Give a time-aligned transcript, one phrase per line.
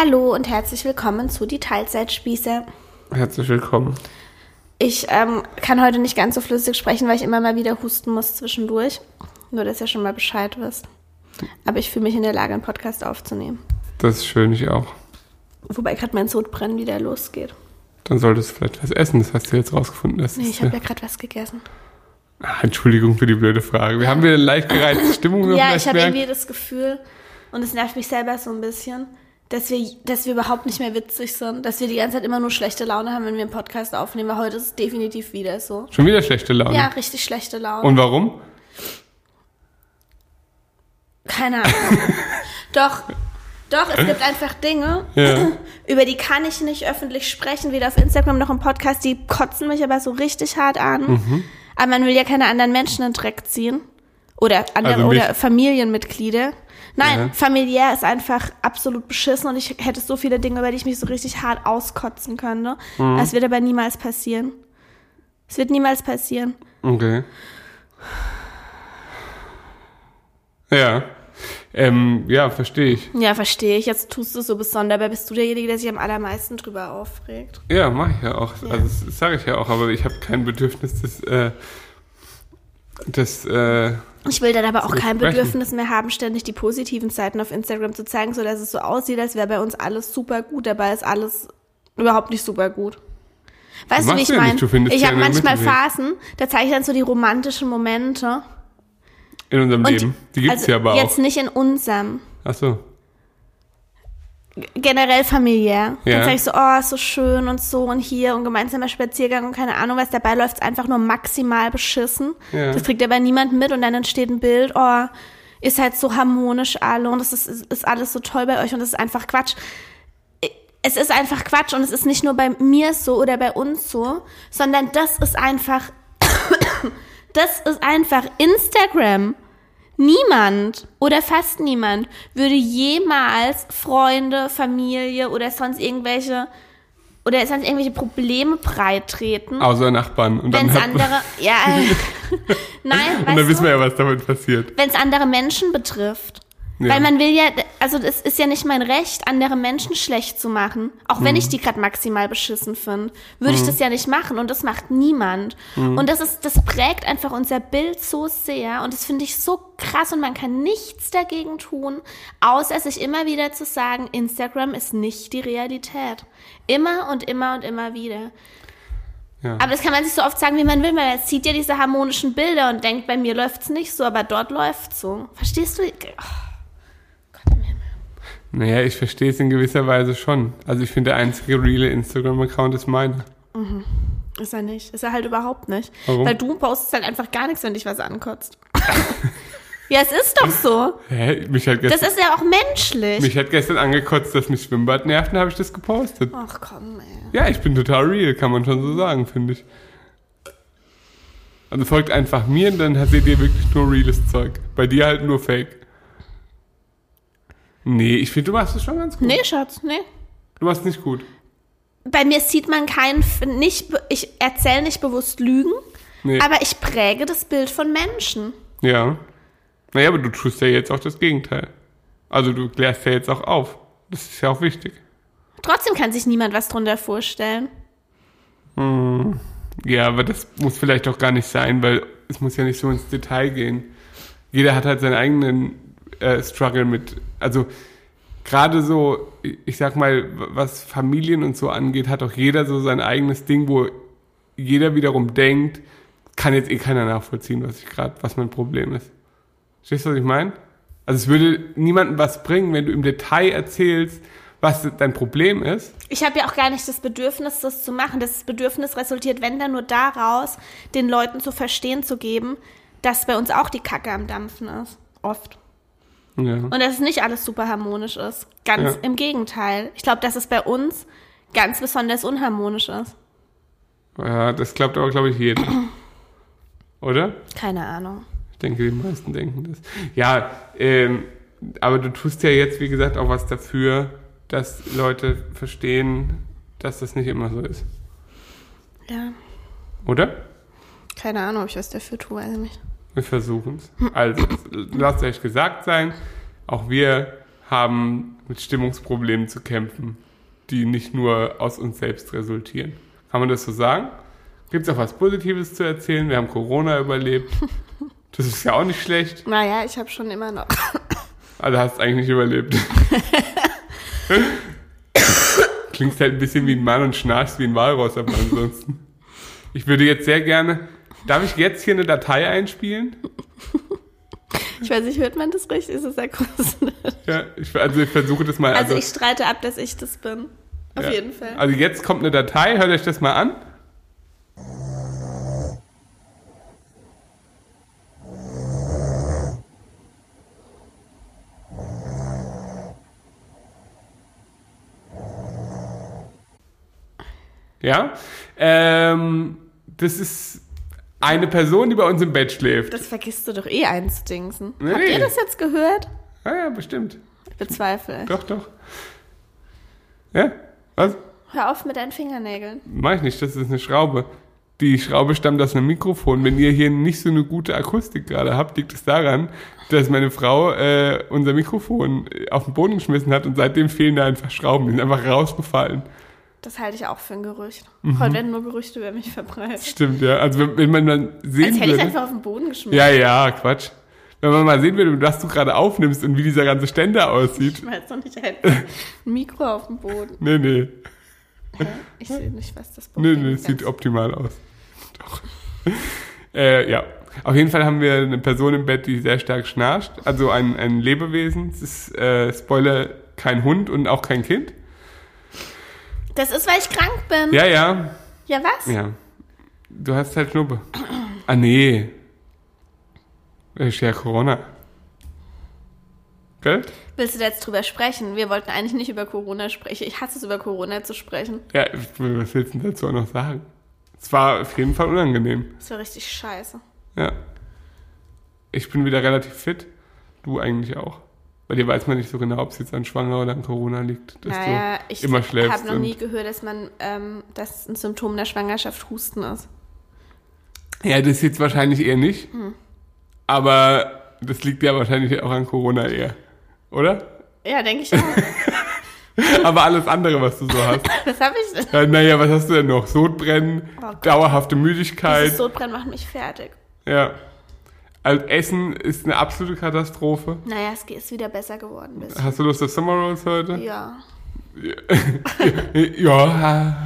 [0.00, 2.62] Hallo und herzlich willkommen zu die Teilzeitspieße.
[3.10, 3.96] Herzlich willkommen.
[4.78, 8.12] Ich ähm, kann heute nicht ganz so flüssig sprechen, weil ich immer mal wieder husten
[8.12, 9.00] muss zwischendurch.
[9.50, 10.86] Nur, dass ihr schon mal Bescheid wisst.
[11.64, 13.58] Aber ich fühle mich in der Lage, einen Podcast aufzunehmen.
[13.98, 14.86] Das ist schön, ich auch.
[15.62, 17.52] Wobei gerade mein Sodbrennen wieder losgeht.
[18.04, 20.20] Dann solltest du vielleicht was essen, das hast du jetzt rausgefunden.
[20.20, 21.60] Das Nee, ich habe ja gerade was gegessen.
[22.40, 23.98] ah, Entschuldigung für die blöde Frage.
[23.98, 25.52] Wir haben wieder eine leicht gereizte Stimmung.
[25.56, 27.00] Ja, ich habe irgendwie das Gefühl,
[27.50, 29.08] und es nervt mich selber so ein bisschen,
[29.48, 31.64] dass wir, dass wir überhaupt nicht mehr witzig sind.
[31.64, 34.28] Dass wir die ganze Zeit immer nur schlechte Laune haben, wenn wir einen Podcast aufnehmen.
[34.28, 35.86] Weil heute ist es definitiv wieder so.
[35.90, 36.76] Schon wieder schlechte Laune.
[36.76, 37.88] Ja, richtig schlechte Laune.
[37.88, 38.40] Und warum?
[41.26, 41.98] Keine Ahnung.
[42.72, 43.02] doch,
[43.70, 45.48] doch, es gibt einfach Dinge, Ja.
[45.86, 49.04] über die kann ich nicht öffentlich sprechen, weder auf Instagram noch im Podcast.
[49.04, 51.02] Die kotzen mich aber so richtig hart an.
[51.02, 51.44] Mhm.
[51.76, 53.80] Aber man will ja keine anderen Menschen in den Dreck ziehen.
[54.40, 56.52] Oder andere Also oder Familienmitglieder.
[56.98, 57.28] Nein, Ja.
[57.32, 60.98] familiär ist einfach absolut beschissen und ich hätte so viele Dinge, über die ich mich
[60.98, 62.76] so richtig hart auskotzen könnte.
[62.98, 63.16] Mhm.
[63.16, 64.50] Das wird aber niemals passieren.
[65.48, 66.54] Es wird niemals passieren.
[66.82, 67.22] Okay.
[70.70, 71.04] Ja.
[71.72, 73.10] Ähm, ja, verstehe ich.
[73.14, 73.86] Ja, verstehe ich.
[73.86, 76.92] Jetzt tust du es so besonders, aber bist du derjenige, der sich am allermeisten drüber
[76.92, 77.60] aufregt.
[77.70, 78.54] Ja, mache ich ja auch.
[78.68, 81.52] Also das sage ich ja auch, aber ich habe kein Bedürfnis, das, äh,
[83.06, 83.92] das, äh,
[84.28, 85.18] Ich will dann aber auch kein.
[85.18, 88.78] Bedürfnis mehr haben, ständig die positiven Seiten auf Instagram zu zeigen, so dass es so
[88.78, 90.66] aussieht, als wäre bei uns alles super gut.
[90.66, 91.48] Dabei ist alles
[91.96, 92.98] überhaupt nicht super gut.
[93.88, 94.58] Weißt du, wie ich meine?
[94.90, 95.56] Ich ja habe manchmal.
[95.56, 98.42] Phasen, da zeige ich dann so die romantischen Momente.
[99.50, 100.16] in unserem Und Leben.
[100.34, 101.18] Die gibt's also ja aber jetzt auch.
[101.18, 102.20] nicht in unserem.
[102.44, 102.78] Ach so.
[104.74, 105.96] Generell familiär.
[106.04, 106.14] Ja.
[106.14, 109.46] Dann sage ich so, oh, ist so schön und so und hier und gemeinsamer Spaziergang
[109.46, 110.10] und keine Ahnung was.
[110.10, 112.34] Dabei läuft es einfach nur maximal beschissen.
[112.52, 112.72] Ja.
[112.72, 115.04] Das kriegt aber niemand mit und dann entsteht ein Bild, oh,
[115.60, 118.72] ist halt so harmonisch alle und es ist, ist, ist alles so toll bei euch
[118.72, 119.54] und das ist einfach Quatsch.
[120.82, 123.90] Es ist einfach Quatsch und es ist nicht nur bei mir so oder bei uns
[123.90, 125.90] so, sondern das ist einfach,
[127.32, 129.34] das ist einfach Instagram.
[129.98, 136.46] Niemand oder fast niemand würde jemals Freunde, Familie oder sonst irgendwelche
[137.24, 140.40] oder sonst irgendwelche Probleme breitreten, Außer Nachbarn.
[140.40, 141.56] Und wenn dann, es hat- andere, ja,
[142.84, 144.72] nein, und dann wissen wir ja, was damit passiert.
[144.78, 146.40] wenn es andere Menschen betrifft.
[146.80, 146.90] Ja.
[146.94, 147.44] Weil man will ja,
[147.80, 150.92] also es ist ja nicht mein Recht, andere Menschen schlecht zu machen.
[151.08, 151.24] Auch Mhm.
[151.24, 154.62] wenn ich die gerade maximal beschissen finde, würde ich das ja nicht machen und das
[154.62, 155.56] macht niemand.
[155.74, 155.98] Mhm.
[155.98, 159.60] Und das ist, das prägt einfach unser Bild so sehr und das finde ich so
[159.76, 162.00] krass und man kann nichts dagegen tun,
[162.40, 166.24] außer sich immer wieder zu sagen, Instagram ist nicht die Realität.
[166.68, 168.30] Immer und immer und immer wieder.
[169.42, 169.54] Ja.
[169.54, 170.92] Aber das kann man sich so oft sagen, wie man will.
[170.92, 174.50] Man sieht ja diese harmonischen Bilder und denkt, bei mir läuft's nicht so, aber dort
[174.52, 175.28] läuft's so.
[175.34, 175.82] Verstehst du?
[175.82, 176.47] Oh.
[178.52, 180.52] Naja, ich verstehe es in gewisser Weise schon.
[180.66, 183.24] Also ich finde, der einzige reale Instagram-Account ist meiner.
[184.40, 184.94] Ist er nicht.
[184.94, 185.92] Ist er halt überhaupt nicht.
[186.06, 186.24] Warum?
[186.26, 188.56] Weil du postest halt einfach gar nichts, wenn dich was ankotzt.
[189.88, 190.94] ja, es ist doch so.
[191.08, 191.46] Hä?
[191.50, 193.20] Mich hat, Das gestern, ist ja auch menschlich.
[193.20, 196.30] mich hat gestern angekotzt, dass mich Schwimmbad nervt, dann habe ich das gepostet.
[196.34, 197.06] Ach komm, ey.
[197.38, 199.64] Ja, ich bin total real, kann man schon so sagen, finde ich.
[201.70, 204.52] Also folgt einfach mir und dann seht ihr wirklich nur reales Zeug.
[204.74, 205.77] Bei dir halt nur Fake.
[207.90, 209.26] Nee, ich finde, du machst es schon ganz gut.
[209.26, 210.00] Nee, Schatz, nee.
[210.60, 211.24] Du machst es nicht gut.
[212.04, 213.24] Bei mir sieht man keinen,
[213.58, 215.72] nicht, ich erzähle nicht bewusst Lügen,
[216.22, 216.38] Nee.
[216.40, 218.52] aber ich präge das Bild von Menschen.
[218.82, 219.16] Ja.
[219.94, 221.68] Naja, aber du tust ja jetzt auch das Gegenteil.
[222.28, 223.78] Also du klärst ja jetzt auch auf.
[224.10, 224.92] Das ist ja auch wichtig.
[225.62, 227.68] Trotzdem kann sich niemand was drunter vorstellen.
[229.86, 232.90] Ja, aber das muss vielleicht auch gar nicht sein, weil es muss ja nicht so
[232.90, 233.84] ins Detail gehen.
[234.52, 235.87] Jeder hat halt seinen eigenen
[236.20, 237.66] äh, Struggle mit, also
[238.44, 243.00] gerade so, ich sag mal, was Familien und so angeht, hat auch jeder so sein
[243.00, 243.88] eigenes Ding, wo
[244.56, 245.80] jeder wiederum denkt,
[246.36, 249.10] kann jetzt eh keiner nachvollziehen, was ich gerade, was mein Problem ist.
[249.80, 250.52] Verstehst du, was ich meine?
[251.06, 254.22] Also es würde niemandem was bringen, wenn du im Detail erzählst,
[254.60, 255.94] was dein Problem ist.
[256.08, 258.18] Ich habe ja auch gar nicht das Bedürfnis, das zu machen.
[258.20, 260.58] Das Bedürfnis resultiert, wenn dann nur daraus,
[260.94, 262.56] den Leuten zu verstehen zu geben,
[263.02, 264.98] dass bei uns auch die Kacke am Dampfen ist.
[265.22, 265.58] Oft.
[266.38, 266.54] Ja.
[266.54, 268.46] Und dass es nicht alles super harmonisch ist.
[268.64, 269.00] Ganz Ja.
[269.02, 269.90] im Gegenteil.
[269.94, 271.06] Ich glaube, dass es bei uns
[271.52, 273.16] ganz besonders unharmonisch ist.
[274.18, 275.62] Ja, das glaubt aber, glaube ich, jeder.
[277.00, 277.34] Oder?
[277.56, 278.24] Keine Ahnung.
[278.52, 279.78] Ich denke, die meisten denken das.
[280.16, 281.24] Ja, ähm,
[281.80, 284.10] aber du tust ja jetzt, wie gesagt, auch was dafür,
[284.48, 286.44] dass Leute verstehen,
[286.78, 287.84] dass das nicht immer so ist.
[289.08, 289.32] Ja.
[290.06, 290.36] Oder?
[291.16, 292.80] Keine Ahnung, ob ich was dafür tue, weiß ich nicht.
[293.18, 293.90] Wir versuchen es.
[294.14, 296.14] Also, lasst euch gesagt sein,
[296.68, 297.38] auch wir
[297.68, 300.16] haben mit Stimmungsproblemen zu kämpfen,
[300.70, 302.92] die nicht nur aus uns selbst resultieren.
[303.32, 304.06] Kann man das so sagen?
[304.70, 306.28] Gibt es auch was Positives zu erzählen?
[306.28, 307.52] Wir haben Corona überlebt.
[308.36, 309.48] Das ist ja auch nicht schlecht.
[309.48, 310.68] Naja, ich habe schon immer noch.
[311.58, 312.76] Also hast du eigentlich nicht überlebt.
[315.92, 319.00] Klingst halt ein bisschen wie ein Mann und schnarchst wie ein Walross, aber ansonsten.
[319.72, 320.86] Ich würde jetzt sehr gerne.
[321.28, 323.16] Darf ich jetzt hier eine Datei einspielen?
[324.80, 325.96] Ich weiß nicht, hört man das richtig?
[325.96, 326.94] Ist es sehr gruselig?
[327.26, 328.72] Ja, ich, also ich versuche das mal.
[328.72, 330.46] Also ich streite ab, dass ich das bin.
[330.94, 331.10] Auf ja.
[331.10, 331.54] jeden Fall.
[331.58, 333.56] Also jetzt kommt eine Datei, hört euch das mal an.
[347.82, 348.14] Ja,
[348.56, 350.67] ähm, das ist
[351.20, 352.92] eine Person, die bei uns im Bett schläft.
[352.92, 354.74] Das vergisst du doch eh einzudingsen.
[354.80, 356.08] Nee, Habt ihr das jetzt gehört?
[356.44, 357.18] Ja, ja, bestimmt.
[357.50, 358.24] Ich bezweifle.
[358.26, 358.68] Doch, doch.
[360.32, 360.52] Ja,
[360.96, 361.16] was?
[361.52, 362.80] Hör auf mit deinen Fingernägeln.
[362.86, 364.26] Mach ich nicht, das ist eine Schraube.
[364.80, 366.44] Die Schraube stammt aus einem Mikrofon.
[366.44, 369.48] Wenn ihr hier nicht so eine gute Akustik gerade habt, liegt es daran,
[369.90, 374.26] dass meine Frau äh, unser Mikrofon auf den Boden geschmissen hat und seitdem fehlen da
[374.26, 374.86] einfach Schrauben.
[374.86, 376.02] Die sind einfach rausgefallen.
[376.68, 377.86] Das halte ich auch für ein Gerücht.
[378.02, 378.18] Mhm.
[378.18, 379.86] Heute werden nur Gerüchte über mich verbreitet.
[379.86, 380.36] Stimmt, ja.
[380.36, 382.02] Also wenn, wenn man dann sehen Als hätte ich würde.
[382.02, 382.92] einfach auf den Boden geschmissen.
[382.92, 383.88] Ja, ja, Quatsch.
[384.42, 387.78] Wenn man mal sehen würde, was du gerade aufnimmst und wie dieser ganze Ständer aussieht.
[387.78, 388.56] Ich weiß noch nicht ein
[389.24, 390.36] Mikro auf dem Boden.
[390.40, 390.88] Nee, nee.
[391.78, 391.86] Hä?
[392.18, 393.64] Ich sehe nicht, was das Nee, Problem nee, ist.
[393.64, 394.50] sieht optimal aus.
[395.20, 395.40] Doch.
[396.54, 397.02] äh, ja.
[397.44, 400.12] Auf jeden Fall haben wir eine Person im Bett, die sehr stark schnarcht.
[400.26, 401.70] Also ein, ein Lebewesen.
[401.70, 404.74] Es ist, äh, Spoiler, kein Hund und auch kein Kind.
[406.38, 407.52] Das ist, weil ich krank bin.
[407.52, 408.14] Ja, ja.
[408.46, 408.86] Ja, was?
[408.86, 409.10] Ja.
[409.90, 410.80] Du hast halt Schnuppe.
[411.48, 412.10] Ah, nee.
[413.74, 414.60] Ist ja Corona.
[416.60, 416.82] Gell?
[417.16, 418.36] Willst du da jetzt drüber sprechen?
[418.36, 420.04] Wir wollten eigentlich nicht über Corona sprechen.
[420.06, 421.58] Ich hasse es, über Corona zu sprechen.
[421.72, 421.86] Ja,
[422.18, 423.62] was willst du denn dazu auch noch sagen?
[424.20, 425.74] Es war auf jeden Fall unangenehm.
[425.80, 426.78] Das war richtig scheiße.
[427.16, 427.32] Ja.
[428.70, 429.88] Ich bin wieder relativ fit.
[430.44, 431.20] Du eigentlich auch.
[431.68, 434.00] Bei dir weiß man nicht so genau, ob es jetzt an Schwanger oder an Corona
[434.00, 434.42] liegt.
[434.44, 435.70] Dass naja, du ich immer schläfst.
[435.70, 439.68] habe noch nie gehört, dass man, ähm, dass ein Symptom der Schwangerschaft Husten ist.
[441.04, 442.50] Ja, das jetzt wahrscheinlich eher nicht.
[442.52, 442.74] Hm.
[443.46, 446.34] Aber das liegt ja wahrscheinlich auch an Corona eher.
[446.90, 447.22] Oder?
[447.66, 448.18] Ja, denke ich auch.
[449.64, 451.06] Aber alles andere, was du so hast.
[451.24, 451.86] Was habe ich denn?
[451.92, 453.06] Ja, naja, was hast du denn noch?
[453.06, 455.44] Sodbrennen, Oh dauerhafte Müdigkeit.
[455.44, 456.72] Dieses Sodbrennen macht mich fertig.
[457.06, 457.34] Ja.
[458.22, 460.56] Also Essen ist eine absolute Katastrophe.
[460.64, 462.20] Naja, es ist wieder besser geworden.
[462.20, 462.42] Bisschen.
[462.42, 463.76] Hast du Lust auf Summer Rolls heute?
[463.76, 464.16] Ja.
[466.16, 466.96] Ja.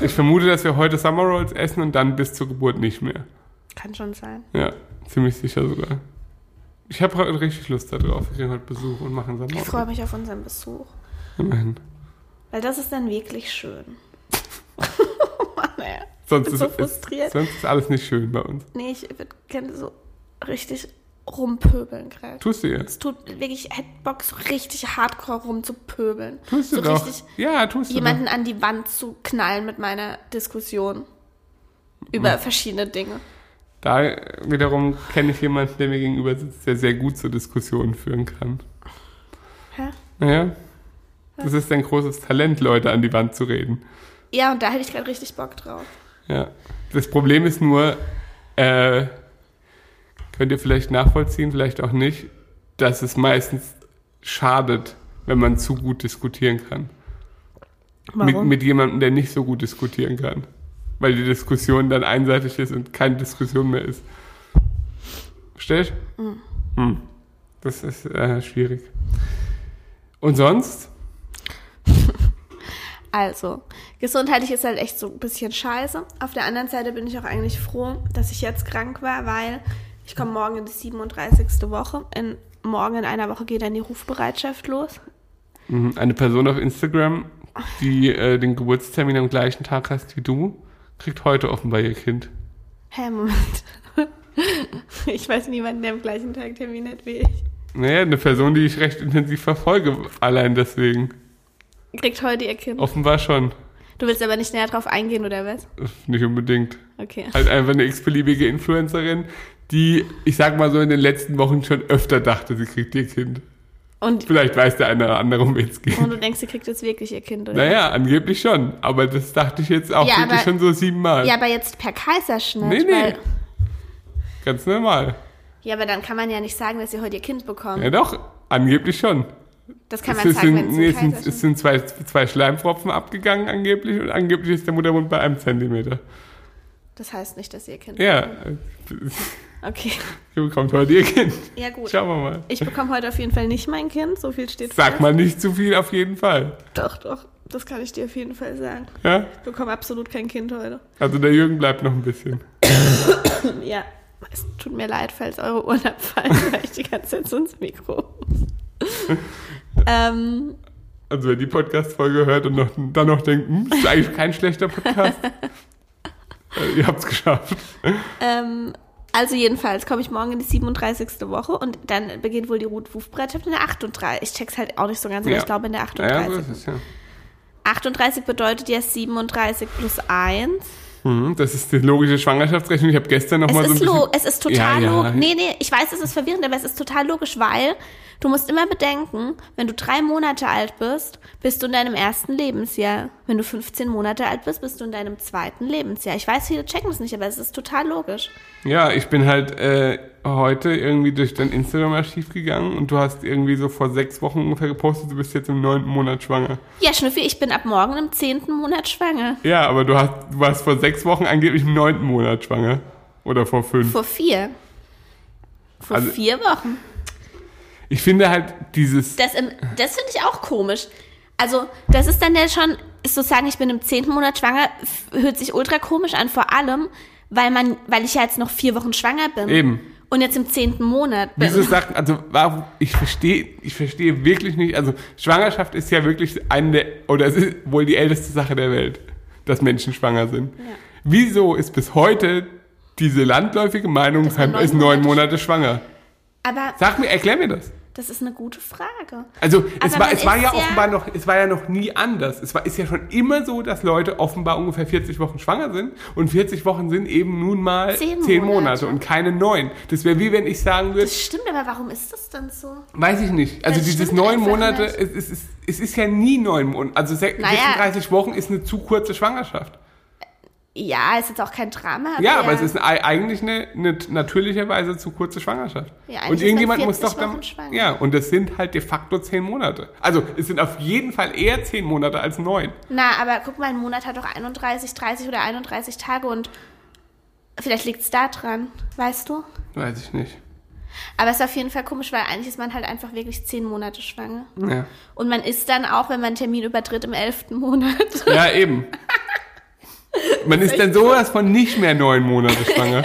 [0.00, 3.24] Ich vermute, dass wir heute Summer Rolls essen und dann bis zur Geburt nicht mehr.
[3.76, 4.44] Kann schon sein.
[4.52, 4.72] Ja,
[5.08, 5.98] ziemlich sicher sogar.
[6.88, 8.28] Ich habe heute richtig Lust darauf.
[8.30, 9.68] Wir kriegen heute Besuch und machen Summer Ich Rolls.
[9.68, 10.86] freue mich auf unseren Besuch.
[11.38, 11.76] Immerhin.
[12.50, 13.84] Weil das ist dann wirklich schön.
[15.56, 16.00] Mann, ey.
[16.30, 17.32] Sonst bin ist, so frustriert.
[17.32, 18.64] sonst ist alles nicht schön bei uns.
[18.74, 19.92] Nee, ich würde gerne so
[20.48, 20.88] richtig
[21.26, 22.38] rumpöbeln gerade.
[22.38, 22.90] Tust du jetzt?
[22.90, 26.38] Es tut wirklich, ich hätte Bock, so richtig hardcore rumzupöbeln.
[26.48, 27.06] Tust du so doch.
[27.06, 31.04] richtig Ja, tust du jemanden an die Wand zu knallen mit meiner Diskussion
[32.12, 33.14] über verschiedene Dinge.
[33.14, 33.20] doch.
[33.82, 34.16] Da
[34.46, 38.60] wiederum kenne ich jemanden, der mir gegenüber sitzt, der sehr gut so Diskussionen führen kann.
[39.76, 39.90] Hä?
[40.18, 40.54] Naja,
[41.36, 43.82] das ist ein großes Talent, Leute an die Wand zu reden.
[44.32, 45.82] Ja, und da hätte ich gerade richtig Bock drauf.
[46.30, 46.48] Ja.
[46.92, 47.96] Das Problem ist nur,
[48.56, 49.06] äh,
[50.32, 52.26] könnt ihr vielleicht nachvollziehen, vielleicht auch nicht,
[52.76, 53.74] dass es meistens
[54.22, 54.96] schadet,
[55.26, 56.88] wenn man zu gut diskutieren kann.
[58.14, 60.44] Mit, mit jemandem, der nicht so gut diskutieren kann.
[60.98, 64.02] Weil die Diskussion dann einseitig ist und keine Diskussion mehr ist.
[65.54, 65.92] Versteht?
[66.76, 66.98] Hm.
[67.60, 68.82] Das ist äh, schwierig.
[70.20, 70.89] Und sonst?
[73.12, 73.62] Also,
[73.98, 76.04] gesundheitlich ist halt echt so ein bisschen scheiße.
[76.20, 79.60] Auf der anderen Seite bin ich auch eigentlich froh, dass ich jetzt krank war, weil
[80.06, 81.68] ich komme morgen in die 37.
[81.70, 82.04] Woche.
[82.14, 85.00] In, morgen in einer Woche geht dann die Rufbereitschaft los.
[85.68, 87.26] Mhm, Eine Person auf Instagram,
[87.80, 90.56] die äh, den Geburtstermin am gleichen Tag hast wie du,
[90.98, 92.28] kriegt heute offenbar ihr Kind.
[92.90, 93.64] Hä, Moment.
[95.06, 97.28] Ich weiß niemanden, der am gleichen Tag Termin hat wie ich.
[97.74, 101.10] Naja, eine Person, die ich recht intensiv verfolge, allein deswegen.
[101.96, 102.78] Kriegt heute ihr Kind.
[102.80, 103.52] Offenbar schon.
[103.98, 105.66] Du willst aber nicht näher drauf eingehen, oder was?
[106.06, 106.78] Nicht unbedingt.
[106.98, 107.26] Okay.
[107.34, 109.24] Halt einfach eine x-beliebige Influencerin,
[109.70, 113.06] die, ich sag mal so, in den letzten Wochen schon öfter dachte, sie kriegt ihr
[113.06, 113.42] Kind.
[114.02, 115.98] Und, Vielleicht weiß der eine oder andere, um wen es geht.
[115.98, 117.58] und du denkst, sie kriegt jetzt wirklich ihr Kind, oder?
[117.58, 118.72] Naja, angeblich schon.
[118.80, 121.26] Aber das dachte ich jetzt auch Ja, wirklich aber- schon so siebenmal.
[121.26, 122.64] Ja, aber jetzt per Kaiserschnitt.
[122.68, 122.92] Nee, nee.
[122.92, 123.18] Weil,
[124.44, 125.14] Ganz normal.
[125.62, 127.82] ja, aber dann kann man ja nicht sagen, dass sie heute ihr Kind bekommen.
[127.82, 128.18] Ja doch,
[128.48, 129.26] Angeblich schon.
[129.88, 132.26] Das kann Es, man ist- sagen, sind, es nee, es, sind, es sind zwei, zwei
[132.26, 135.98] Schleimpfropfen abgegangen angeblich und angeblich ist der Muttermund bei einem Zentimeter.
[136.96, 138.28] Das heißt nicht, dass ihr Kind Ja,
[139.62, 139.92] Okay.
[140.36, 141.32] ihr bekommt heute ihr Kind.
[141.56, 141.90] Ja, gut.
[141.90, 142.44] Schauen wir mal.
[142.48, 145.00] Ich bekomme heute auf jeden Fall nicht mein Kind, so viel steht Sag fest.
[145.00, 146.56] mal nicht zu viel auf jeden Fall.
[146.74, 147.26] Doch, doch.
[147.48, 148.86] Das kann ich dir auf jeden Fall sagen.
[149.02, 149.26] Ja?
[149.32, 150.80] Ich bekomme absolut kein Kind heute.
[150.98, 152.40] Also der Jürgen bleibt noch ein bisschen.
[153.64, 153.84] Ja.
[154.30, 157.58] Es tut mir leid, falls eure Ohren abfallen, weil ich die ganze Zeit so ins
[157.58, 158.04] Mikro.
[159.86, 160.54] Ähm,
[161.08, 164.68] Also wer die Podcast-Folge hört und noch, dann noch denkt, hm, ist eigentlich kein schlechter
[164.68, 165.18] Podcast.
[166.56, 167.56] äh, ihr habt's geschafft.
[168.20, 168.72] ähm,
[169.12, 171.08] also jedenfalls komme ich morgen in die 37.
[171.28, 174.22] Woche und dann beginnt wohl die Rufbereitschaft in der 38.
[174.22, 175.40] Ich check's halt auch nicht so ganz, aber Ja.
[175.40, 176.32] ich glaube in der Naja, 38.
[176.34, 176.72] so ist es, ja.
[177.64, 180.52] 38 bedeutet ja 37 plus 1.
[181.02, 182.90] Mhm, das ist die logische Schwangerschaftsrechnung.
[182.90, 184.08] Ich habe gestern noch Es mal so ein ist, bisschen...
[184.12, 184.96] es ist total Ja, ja.
[184.96, 185.12] logisch.
[185.14, 187.74] Nee, nee, ich weiß, es ist verwirrend, aber es ist total logisch, weil
[188.20, 192.32] du musst immer bedenken, wenn du drei Monate alt bist, bist du in deinem ersten
[192.34, 193.08] Lebensjahr.
[193.26, 196.16] Wenn du 15 Monate alt bist, bist du in deinem zweiten Lebensjahr.
[196.16, 198.30] Ich weiß, viele checken es nicht, aber es ist total logisch.
[198.64, 203.56] Ja, ich bin halt äh, heute irgendwie durch dein Instagram-Archiv gegangen und du hast irgendwie
[203.56, 206.58] so vor sechs Wochen ungefähr gepostet, du bist jetzt im neunten Monat schwanger.
[206.80, 209.36] Ja, Schnüffi, ich bin ab morgen im zehnten Monat schwanger.
[209.42, 212.80] Ja, aber du, hast, du warst vor sechs Wochen angeblich im neunten Monat schwanger.
[213.24, 213.92] Oder vor fünf.
[213.92, 214.50] Vor vier.
[215.80, 216.76] Vor Also- vier Wochen.
[217.90, 219.16] Ich finde halt dieses...
[219.16, 220.86] Das, im- das finde ich auch komisch.
[221.36, 224.68] Also, das ist dann ja schon, ist so sagen, ich bin im zehnten Monat schwanger,
[225.12, 226.88] hört sich ultra komisch an, vor allem,
[227.30, 229.48] weil man, weil ich ja jetzt noch vier Wochen schwanger bin.
[229.48, 229.80] Eben.
[230.08, 231.48] Und jetzt im zehnten Monat bin.
[231.48, 236.40] Wieso sagt, also warum, ich verstehe, ich verstehe wirklich nicht, also Schwangerschaft ist ja wirklich
[236.50, 239.00] eine der, oder es ist wohl die älteste Sache der Welt,
[239.46, 240.52] dass Menschen schwanger sind.
[241.04, 242.46] Wieso ist bis heute
[242.98, 245.80] diese landläufige Meinung, Sam ist neun Monate schwanger?
[246.42, 247.70] Aber Sag mir, erklär mir das.
[247.94, 249.24] Das ist eine gute Frage.
[249.40, 251.94] Also es Aber war, es war ja ja- offenbar noch, es war ja noch nie
[251.96, 252.40] anders.
[252.40, 255.92] Es war, ist ja schon immer so, dass Leute offenbar ungefähr 40 Wochen schwanger sind
[256.14, 258.54] und 40 Wochen sind eben nun mal Zehn 10 Monate.
[258.60, 259.70] Monate und keine neun.
[259.88, 262.76] Das wäre wie wenn ich sagen würde, Das stimmt, aber warum ist das dann so?
[262.92, 263.64] Weiß ich nicht.
[263.64, 264.94] Also Das dieses stimmt neun einfach Monate, nicht.
[264.96, 266.96] es, es, ist, es ist ja nie neun Monate.
[266.96, 267.58] Also se- Naja.
[267.76, 269.78] 36 Wochen ist eine zu kurze Schwangerschaft.
[270.82, 272.10] Ja, ist jetzt auch kein Drama.
[272.20, 275.92] Ja, aber es ist ei- eigentlich eine, eine natürlicherweise zu kurze Schwangerschaft.
[276.08, 277.42] Ja, eigentlich und ist irgendjemand man muss 40 doch dann.
[277.42, 277.72] Schwanger.
[277.74, 279.90] Ja, und das sind halt de facto zehn Monate.
[280.00, 282.72] Also es sind auf jeden Fall eher zehn Monate als neun.
[282.88, 286.48] Na, aber guck mal, ein Monat hat doch 31, 30 oder 31 Tage und
[287.60, 289.44] vielleicht liegt es da dran, weißt du?
[289.74, 290.38] Weiß ich nicht.
[291.16, 293.64] Aber es ist auf jeden Fall komisch, weil eigentlich ist man halt einfach wirklich zehn
[293.64, 294.46] Monate schwanger.
[294.56, 297.94] Ja, Und man ist dann auch, wenn man einen Termin übertritt, im elften Monat.
[298.26, 298.86] ja eben.
[300.46, 303.02] Man ist dann sowas von nicht mehr neun Monate schwanger.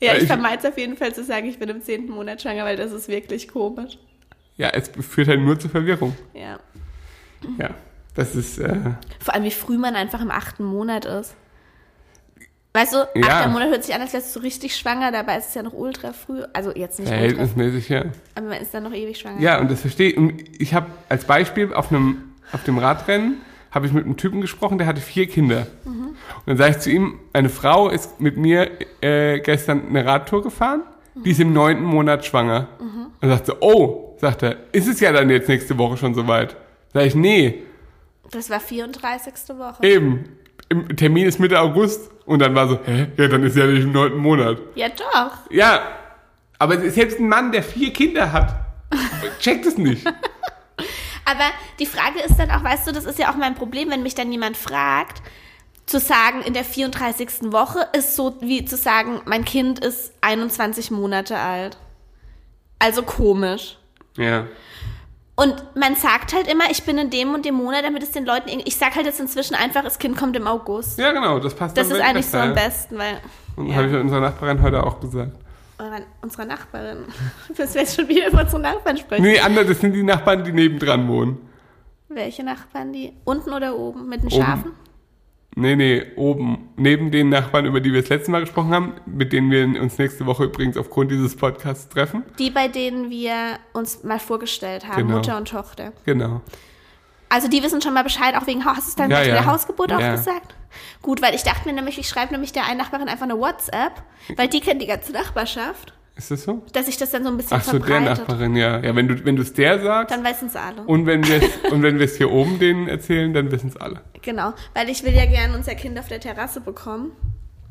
[0.00, 2.42] ja, ich ich- vermeide es auf jeden Fall zu sagen, ich bin im zehnten Monat
[2.42, 3.98] schwanger, weil das ist wirklich komisch.
[4.56, 6.14] Ja, es führt halt nur zu Verwirrung.
[6.34, 6.58] Ja.
[7.58, 7.70] Ja,
[8.14, 8.58] das ist.
[8.58, 8.76] Äh,
[9.20, 11.34] Vor allem, wie früh man einfach im achten Monat ist.
[12.74, 13.26] Weißt du, Ja.
[13.40, 15.72] achter Monat hört sich an, als wärst du richtig schwanger, dabei ist es ja noch
[15.74, 16.42] ultra früh.
[16.52, 18.04] Also jetzt nicht ultra verhältnismäßig, ja.
[18.34, 19.40] aber man ist dann noch ewig schwanger.
[19.40, 20.16] Ja, und das verstehe ich.
[20.16, 23.40] Und Ich habe als Beispiel auf einem auf dem Radrennen
[23.72, 25.66] habe ich mit einem Typen gesprochen, der hatte vier Kinder.
[25.84, 30.42] Und dann sage ich zu ihm, eine Frau ist mit mir äh, gestern eine Radtour
[30.42, 30.82] gefahren,
[31.14, 32.68] die ist im neunten Monat schwanger.
[32.78, 36.14] Und dann sagt sie, oh, sagt er, ist es ja dann jetzt nächste Woche schon
[36.14, 36.56] soweit?
[36.92, 37.62] Sag ich, nee,
[38.30, 39.32] Das war 34.
[39.58, 39.86] Woche.
[39.86, 40.24] eben.
[40.68, 42.10] Im Termin ist Mitte August.
[42.24, 43.08] Und dann war so, hä?
[43.16, 44.58] Ja, dann ist ja nicht im neunten Monat.
[44.74, 45.50] Ja, doch.
[45.50, 45.80] Ja,
[46.58, 48.54] aber selbst ein Mann, der vier Kinder hat,
[49.40, 50.06] checkt es nicht.
[51.24, 51.44] Aber
[51.78, 54.14] die Frage ist dann auch, weißt du, das ist ja auch mein Problem, wenn mich
[54.14, 55.22] dann jemand fragt,
[55.86, 57.52] zu sagen, in der 34.
[57.52, 61.76] Woche ist so wie zu sagen, mein Kind ist 21 Monate alt.
[62.78, 63.78] Also komisch.
[64.16, 64.46] Ja.
[65.34, 68.24] Und man sagt halt immer, ich bin in dem und dem Monat, damit es den
[68.26, 70.98] Leuten, irgendwie- ich sag halt jetzt inzwischen einfach, das Kind kommt im August.
[70.98, 72.54] Ja, genau, das passt Das ist eigentlich so besser, am ja.
[72.54, 73.20] besten, weil
[73.56, 73.76] Und Ja.
[73.76, 75.32] habe ich unserer Nachbarin heute auch gesagt.
[75.82, 76.98] Eurer- unserer Nachbarin,
[77.56, 79.22] das wir jetzt schon wieder über unsere Nachbarn sprechen.
[79.22, 81.38] Nee, andere, das sind die Nachbarn, die nebendran wohnen.
[82.08, 84.42] Welche Nachbarn, die unten oder oben mit den Oben.
[84.44, 84.72] Schafen?
[85.54, 86.70] Nee, nee, oben.
[86.76, 89.98] Neben den Nachbarn, über die wir das letzte Mal gesprochen haben, mit denen wir uns
[89.98, 92.22] nächste Woche übrigens aufgrund dieses Podcasts treffen.
[92.38, 95.16] Die, bei denen wir uns mal vorgestellt haben, Genau.
[95.16, 95.92] Mutter und Tochter.
[96.06, 96.40] Genau.
[97.32, 98.76] Also die wissen schon mal Bescheid, auch wegen Haus.
[98.76, 99.32] Hast du es dann Ja, ja.
[99.34, 100.12] der Hausgeburt auch Ja.
[100.12, 100.54] gesagt?
[101.00, 103.92] Gut, weil ich dachte mir nämlich, ich schreibe nämlich der einen Nachbarin einfach eine WhatsApp,
[104.36, 106.62] weil die kennt die ganze Nachbarschaft, Ist das so?
[106.72, 108.00] dass ich das dann so ein bisschen Ach so, der.
[108.00, 108.78] Nachbarin, ja.
[108.80, 110.82] Ja, wenn du wenn du es der sagst Dann wissen es alle.
[110.82, 111.40] und wenn wir
[111.72, 114.02] und wenn wir es hier oben denen erzählen, dann wissen es alle.
[114.22, 117.12] Genau, weil ich will ja gerne unser Kind auf der Terrasse bekommen.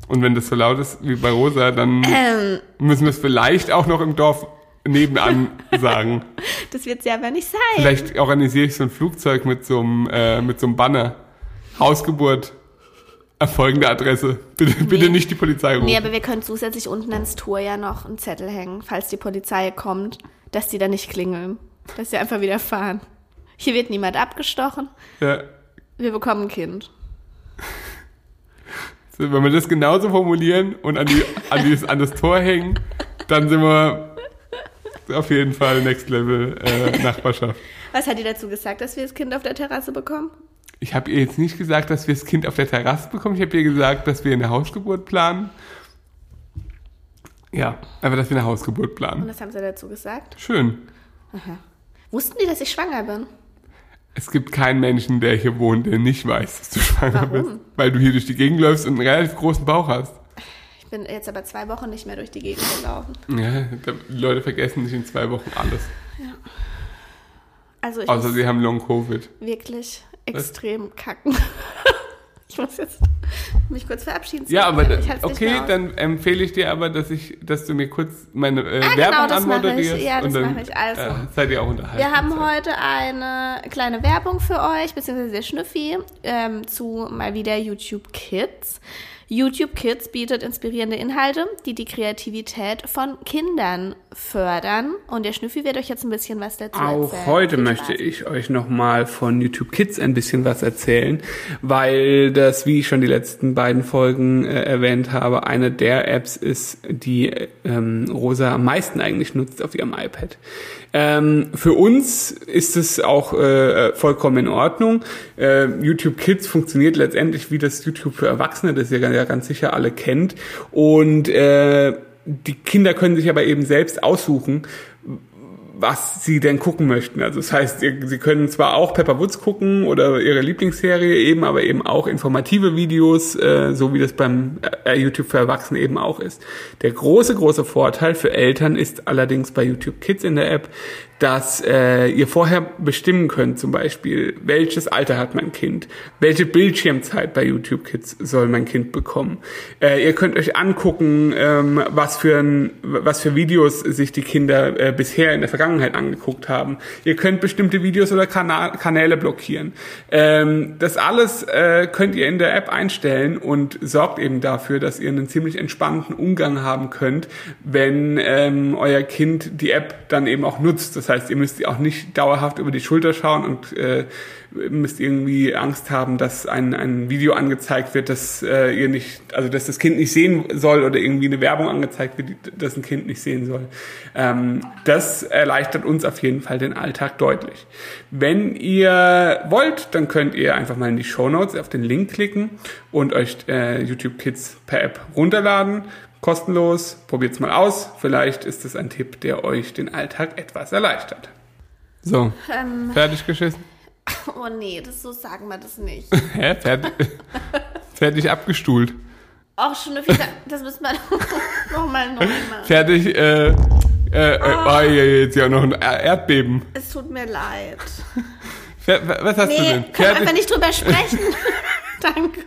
[0.08, 3.70] Und wenn das so laut ist wie bei Rosa, dann Ähm, müssen wir es vielleicht
[3.70, 4.44] auch noch im Dorf
[4.86, 6.24] nebenan sagen.
[6.70, 7.60] Das wird sie aber nicht sein.
[7.76, 11.16] Vielleicht organisiere ich so ein Flugzeug mit so einem, äh, mit so einem Banner.
[11.78, 12.54] Hausgeburt.
[13.46, 14.38] Folgende Adresse.
[14.56, 15.86] Bitte, bitte nicht die Polizei rufen.
[15.86, 19.16] Nee, aber wir können zusätzlich unten ans Tor ja noch einen Zettel hängen, falls die
[19.16, 20.18] Polizei kommt,
[20.50, 21.58] dass die da nicht klingeln.
[21.96, 23.00] Dass sie einfach wieder fahren.
[23.56, 24.88] Hier wird niemand abgestochen.
[25.20, 25.42] Ja.
[25.98, 26.90] Wir bekommen ein Kind.
[29.18, 32.78] So, wenn wir das genauso formulieren und an, die, an, die, an das Tor hängen,
[33.28, 34.11] dann sind wir
[35.12, 37.58] auf jeden Fall Next Level äh, Nachbarschaft.
[37.92, 40.30] Was hat die dazu gesagt, dass wir das Kind auf der Terrasse bekommen?
[40.80, 43.36] Ich habe ihr jetzt nicht gesagt, dass wir das Kind auf der Terrasse bekommen.
[43.36, 45.50] Ich habe ihr gesagt, dass wir eine Hausgeburt planen.
[47.52, 49.28] Ja, einfach, dass wir eine Hausgeburt Und planen.
[49.28, 50.34] was haben sie dazu gesagt?
[50.40, 50.78] Schön.
[52.10, 53.26] Wussten die, dass ich schwanger bin?
[54.14, 57.30] Es gibt keinen Menschen, der hier wohnt, der nicht weiß, dass du schwanger Warum?
[57.44, 57.60] bist.
[57.76, 60.12] Weil du hier durch die Gegend läufst und einen relativ großen Bauch hast.
[60.92, 63.14] Ich bin jetzt aber zwei Wochen nicht mehr durch die Gegend gelaufen.
[63.28, 63.62] Ja,
[64.10, 65.80] die Leute vergessen sich in zwei Wochen alles.
[67.80, 69.26] Also ich Außer sie haben Long Covid.
[69.40, 71.34] wirklich extrem kacken.
[72.48, 72.98] ich muss jetzt
[73.70, 74.44] mich kurz verabschieden.
[74.50, 78.26] Ja, aber da, okay, dann empfehle ich dir aber, dass ich, dass du mir kurz
[78.34, 79.64] meine äh, Ah, genau, Werbung das mache ich.
[79.64, 80.76] anmoderierst Ja, das mache ich.
[80.76, 81.00] Also.
[81.00, 81.96] äh, seid ihr auch unterhalten.
[81.96, 87.56] Wir haben heute eine kleine Werbung für euch, beziehungsweise der Schnüffi, ähm, zu mal wieder
[87.56, 88.78] YouTube Kids.
[89.32, 94.92] YouTube Kids bietet inspirierende Inhalte, die die Kreativität von Kindern fördern.
[95.06, 97.26] Und der Schnüffi wird euch jetzt ein bisschen was dazu Auch erzählen.
[97.26, 98.00] heute Viel möchte Spaß.
[98.00, 101.22] ich euch nochmal von YouTube Kids ein bisschen was erzählen,
[101.62, 106.36] weil das, wie ich schon die letzten beiden Folgen äh, erwähnt habe, eine der Apps
[106.36, 107.32] ist, die
[107.64, 110.36] ähm, Rosa am meisten eigentlich nutzt auf ihrem iPad.
[110.94, 115.02] Ähm, für uns ist es auch äh, vollkommen in Ordnung.
[115.38, 119.72] Äh, YouTube Kids funktioniert letztendlich wie das YouTube für Erwachsene, das ihr ja ganz sicher
[119.72, 120.34] alle kennt.
[120.70, 124.62] Und äh, die Kinder können sich aber eben selbst aussuchen,
[125.82, 127.22] was sie denn gucken möchten.
[127.22, 131.64] Also das heißt, sie können zwar auch Pepper Woods gucken oder ihre Lieblingsserie eben, aber
[131.64, 136.20] eben auch informative Videos, äh, so wie das beim äh, YouTube für Erwachsene eben auch
[136.20, 136.40] ist.
[136.82, 140.68] Der große, große Vorteil für Eltern ist allerdings bei YouTube Kids in der App,
[141.22, 145.86] dass äh, ihr vorher bestimmen könnt, zum Beispiel, welches Alter hat mein Kind,
[146.18, 149.38] welche Bildschirmzeit bei YouTube Kids soll mein Kind bekommen.
[149.80, 154.80] Äh, ihr könnt euch angucken, ähm, was für ein, was für Videos sich die Kinder
[154.80, 156.78] äh, bisher in der Vergangenheit angeguckt haben.
[157.04, 159.74] Ihr könnt bestimmte Videos oder Kana Kanäle blockieren.
[160.10, 164.98] Ähm, das alles äh, könnt ihr in der App einstellen und sorgt eben dafür, dass
[164.98, 167.28] ihr einen ziemlich entspannten Umgang haben könnt,
[167.62, 170.96] wenn ähm, euer Kind die App dann eben auch nutzt.
[170.96, 174.04] Das heißt, ihr müsst auch nicht dauerhaft über die Schulter schauen und äh,
[174.50, 179.48] müsst irgendwie Angst haben, dass ein, ein Video angezeigt wird, dass äh, ihr nicht, also
[179.48, 182.82] dass das Kind nicht sehen soll oder irgendwie eine Werbung angezeigt wird, die das ein
[182.82, 183.66] Kind nicht sehen soll.
[184.14, 187.66] Ähm, das erleichtert uns auf jeden Fall den Alltag deutlich.
[188.10, 192.12] Wenn ihr wollt, dann könnt ihr einfach mal in die Show Notes auf den Link
[192.12, 192.50] klicken
[192.90, 195.84] und euch äh, YouTube Kids per App runterladen.
[196.22, 197.88] Kostenlos, probiert's mal aus.
[198.00, 201.28] Vielleicht ist es ein Tipp, der euch den Alltag etwas erleichtert.
[202.02, 203.62] So, Ähm, fertig geschissen?
[204.36, 206.06] oh nee, das so sagen wir das nicht.
[206.34, 206.54] Hä?
[206.54, 206.92] Fertig,
[207.94, 208.94] fertig abgestuhlt.
[209.56, 210.92] Auch schon eine Fehler, das müssen wir
[211.76, 212.64] nochmal neu machen.
[212.66, 213.54] Fertig, äh, äh,
[214.12, 216.62] äh oh, jetzt ja noch ein Erdbeben.
[216.74, 217.78] Es tut mir leid.
[218.86, 219.92] Was hast du Nee, denn?
[219.92, 221.18] können wir einfach nicht drüber sprechen.
[222.00, 222.40] Danke.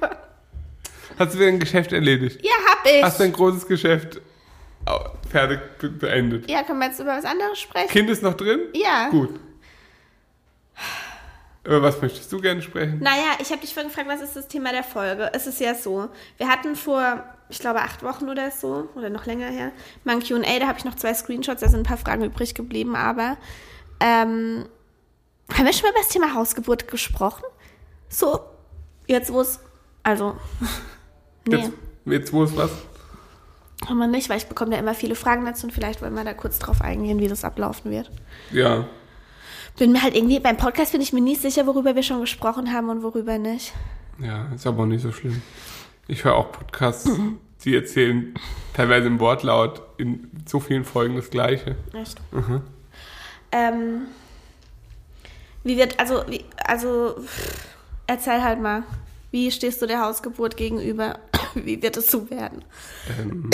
[1.19, 2.39] hast du dein Geschäft erledigt?
[2.43, 2.51] Ja,
[2.85, 3.03] ich.
[3.03, 4.21] Hast dein großes Geschäft
[5.29, 6.49] fertig be- beendet?
[6.49, 7.89] Ja, können wir jetzt über was anderes sprechen?
[7.89, 8.61] Kind ist noch drin?
[8.73, 9.09] Ja.
[9.09, 9.39] Gut.
[11.63, 12.99] Über was möchtest du gerne sprechen?
[13.01, 15.31] Naja, ich habe dich vorhin gefragt, was ist das Thema der Folge?
[15.33, 19.25] Es ist ja so, wir hatten vor, ich glaube, acht Wochen oder so, oder noch
[19.25, 19.71] länger her,
[20.03, 22.53] mal ein Q&A, da habe ich noch zwei Screenshots, da sind ein paar Fragen übrig
[22.53, 23.37] geblieben, aber
[23.99, 24.65] ähm,
[25.51, 27.43] haben wir schon mal über das Thema Hausgeburt gesprochen?
[28.09, 28.41] So,
[29.07, 29.59] jetzt wo es,
[30.03, 30.35] also,
[31.47, 31.71] nee, Jetzt,
[32.05, 32.71] jetzt wo es was?
[33.87, 36.23] haben wir nicht, weil ich bekomme da immer viele Fragen dazu und vielleicht wollen wir
[36.23, 38.09] da kurz drauf eingehen, wie das ablaufen wird.
[38.51, 38.85] Ja.
[39.77, 42.71] Bin mir halt irgendwie, beim Podcast bin ich mir nicht sicher, worüber wir schon gesprochen
[42.73, 43.73] haben und worüber nicht.
[44.19, 45.41] Ja, ist aber auch nicht so schlimm.
[46.07, 47.37] Ich höre auch Podcasts, Mhm.
[47.65, 48.33] die erzählen
[48.73, 51.75] teilweise im Wortlaut in so vielen Folgen das Gleiche.
[51.93, 52.17] Echt?
[53.51, 54.03] Ähm,
[55.63, 57.15] wie wird, also, wie, also,
[58.07, 58.83] erzähl halt mal,
[59.35, 61.19] wie stehst du der Hausgeburt gegenüber?
[61.55, 62.63] Wie wird es so werden?
[63.19, 63.49] Ähm,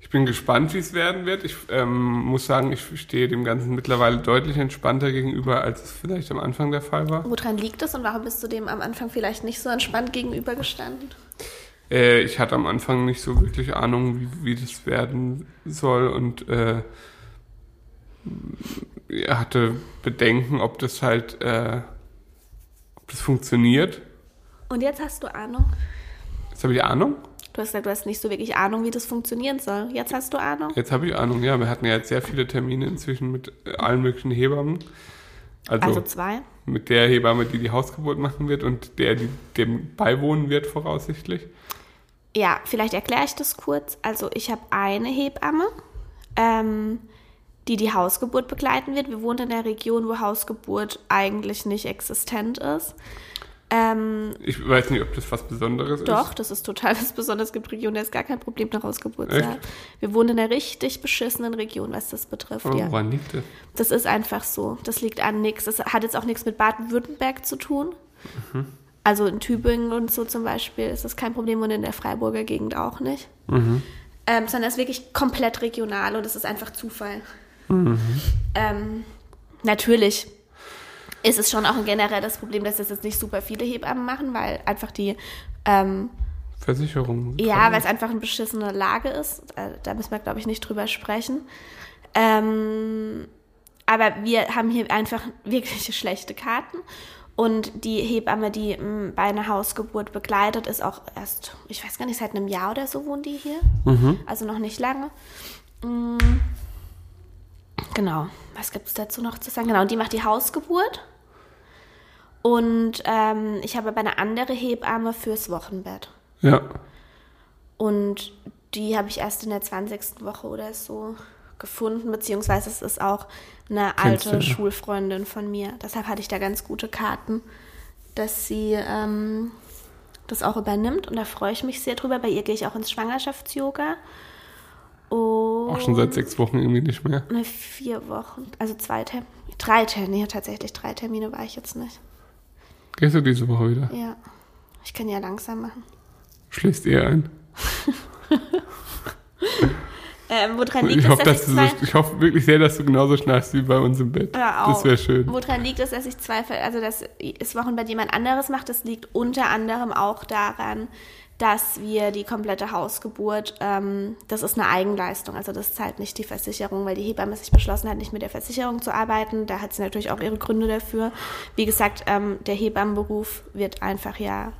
[0.00, 1.44] ich bin gespannt, wie es werden wird.
[1.44, 6.32] Ich ähm, muss sagen, ich stehe dem Ganzen mittlerweile deutlich entspannter gegenüber, als es vielleicht
[6.32, 7.24] am Anfang der Fall war.
[7.30, 11.10] Woran liegt es und warum bist du dem am Anfang vielleicht nicht so entspannt gegenübergestanden?
[11.88, 16.48] Äh, ich hatte am Anfang nicht so wirklich Ahnung, wie, wie das werden soll und
[16.48, 16.82] äh,
[19.28, 21.82] hatte Bedenken, ob das halt, äh,
[22.96, 24.02] ob das funktioniert.
[24.72, 25.66] Und jetzt hast du Ahnung.
[26.48, 27.16] Jetzt habe ich Ahnung.
[27.52, 29.90] Du hast gesagt, du hast nicht so wirklich Ahnung, wie das funktionieren soll.
[29.92, 30.72] Jetzt hast du Ahnung.
[30.74, 31.60] Jetzt habe ich Ahnung, ja.
[31.60, 34.78] Wir hatten ja jetzt sehr viele Termine inzwischen mit äh, allen möglichen Hebammen.
[35.68, 36.40] Also, Also zwei.
[36.64, 41.42] mit der Hebamme, die die Hausgeburt machen wird und der, die dem beiwohnen wird, voraussichtlich.
[42.34, 43.98] Ja, vielleicht erkläre ich das kurz.
[44.00, 45.66] Also ich habe eine Hebamme,
[46.36, 46.98] ähm,
[47.68, 49.10] die die Hausgeburt begleiten wird.
[49.10, 52.94] Wir wohnen in einer Region, wo Hausgeburt eigentlich nicht existent ist.
[53.74, 57.48] Ähm, Ich weiß nicht, ob das was Besonderes doch, das ist total was Besonderes.
[57.48, 58.82] Es gibt Regionen, da ist gar kein Problem, Echt?
[58.82, 59.56] haben.
[59.98, 62.66] Wir wohnen in einer richtig beschissenen Region, was das betrifft.
[62.66, 62.74] ist.
[62.74, 62.90] ja.
[62.92, 63.42] Woran liegt das?
[63.76, 64.76] Das ist einfach so.
[64.84, 65.64] Das liegt an nichts.
[65.64, 67.94] Das hat jetzt auch nichts mit Baden-Württemberg zu tun.
[69.04, 72.44] Also in Tübingen und so zum Beispiel ist das kein Problem und in der Freiburger
[72.44, 73.28] Gegend auch nicht.
[73.50, 73.82] Ähm,
[74.48, 77.22] sondern es ist wirklich komplett regional und es ist einfach Zufall.
[78.54, 79.04] Ähm,
[79.62, 80.26] natürlich
[81.22, 84.34] ist es schon auch ein generelles Problem, dass das jetzt nicht super viele Hebammen machen,
[84.34, 85.16] weil einfach die
[85.64, 86.10] ähm,
[86.58, 87.34] Versicherung.
[87.38, 89.42] ja, weil es einfach eine beschissene Lage ist.
[89.56, 91.42] Äh, Da müssen wir, glaube ich, nicht drüber sprechen.
[92.14, 93.26] Ähm,
[93.86, 96.78] aber wir haben hier einfach wirklich schlechte Karten.
[97.34, 102.04] Und die Hebamme, die m, bei einer Hausgeburt begleitet, ist auch erst, ich weiß gar
[102.04, 103.58] nicht, seit einem Jahr oder so wohnt die hier.
[104.26, 105.10] Also noch nicht lange.
[105.82, 106.18] Mm,
[107.94, 108.26] Genau.
[108.56, 109.68] Was gibt es dazu noch zu sagen?
[109.68, 111.04] Genau, und die macht die Hausgeburt.
[112.42, 116.10] Und ähm, ich habe aber eine andere Hebamme fürs Wochenbett.
[116.40, 116.62] Ja.
[117.76, 118.32] Und
[118.74, 120.24] die habe ich erst in der 20.
[120.24, 121.14] Woche oder so
[121.58, 123.26] gefunden, beziehungsweise es ist auch
[123.70, 124.42] eine Kennst alte du, ja.
[124.42, 125.72] Schulfreundin von mir.
[125.80, 127.40] Deshalb hatte ich da ganz gute Karten,
[128.16, 129.52] dass sie ähm,
[130.26, 131.08] das auch übernimmt.
[131.08, 132.18] Und da freue ich mich sehr drüber.
[132.18, 133.96] Bei ihr gehe ich auch ins Schwangerschafts-Yoga.
[135.10, 137.22] Auch schon seit sechs Wochen irgendwie nicht mehr.
[137.30, 139.26] ne, vier Wochen, also zwei Termine,
[139.58, 142.00] drei Termine, tatsächlich drei Termine war ich jetzt nicht.
[142.96, 143.90] Gehst du diese Woche wieder?
[143.92, 144.16] Ja,
[144.84, 145.82] ich kann ja langsam machen.
[146.50, 147.28] Schläfst eher ein.
[150.34, 151.68] Ähm, woran liegt Ich es, hoffe, dass dass ich zwei...
[151.68, 154.34] so, ich hoffe wirklich sehr, dass du genauso schnarchst wie bei uns im Bett.
[154.34, 154.84] Ja, Das auch.
[154.86, 155.26] wäre schön.
[155.30, 157.04] Woran liegt es, dass ich Zweifel, also dass
[157.38, 158.70] das Wochenbett jemand anderes macht?
[158.70, 160.88] Das liegt unter anderem auch daran,
[161.38, 166.24] dass wir die komplette Hausgeburt, ähm, das ist eine Eigenleistung, also das zahlt nicht die
[166.24, 169.46] Versicherung, weil die Hebamme sich beschlossen hat, nicht mit der Versicherung zu arbeiten.
[169.46, 171.10] Da hat sie natürlich auch ihre Gründe dafür.
[171.56, 174.52] Wie gesagt, ähm, der Hebammenberuf wird einfach ja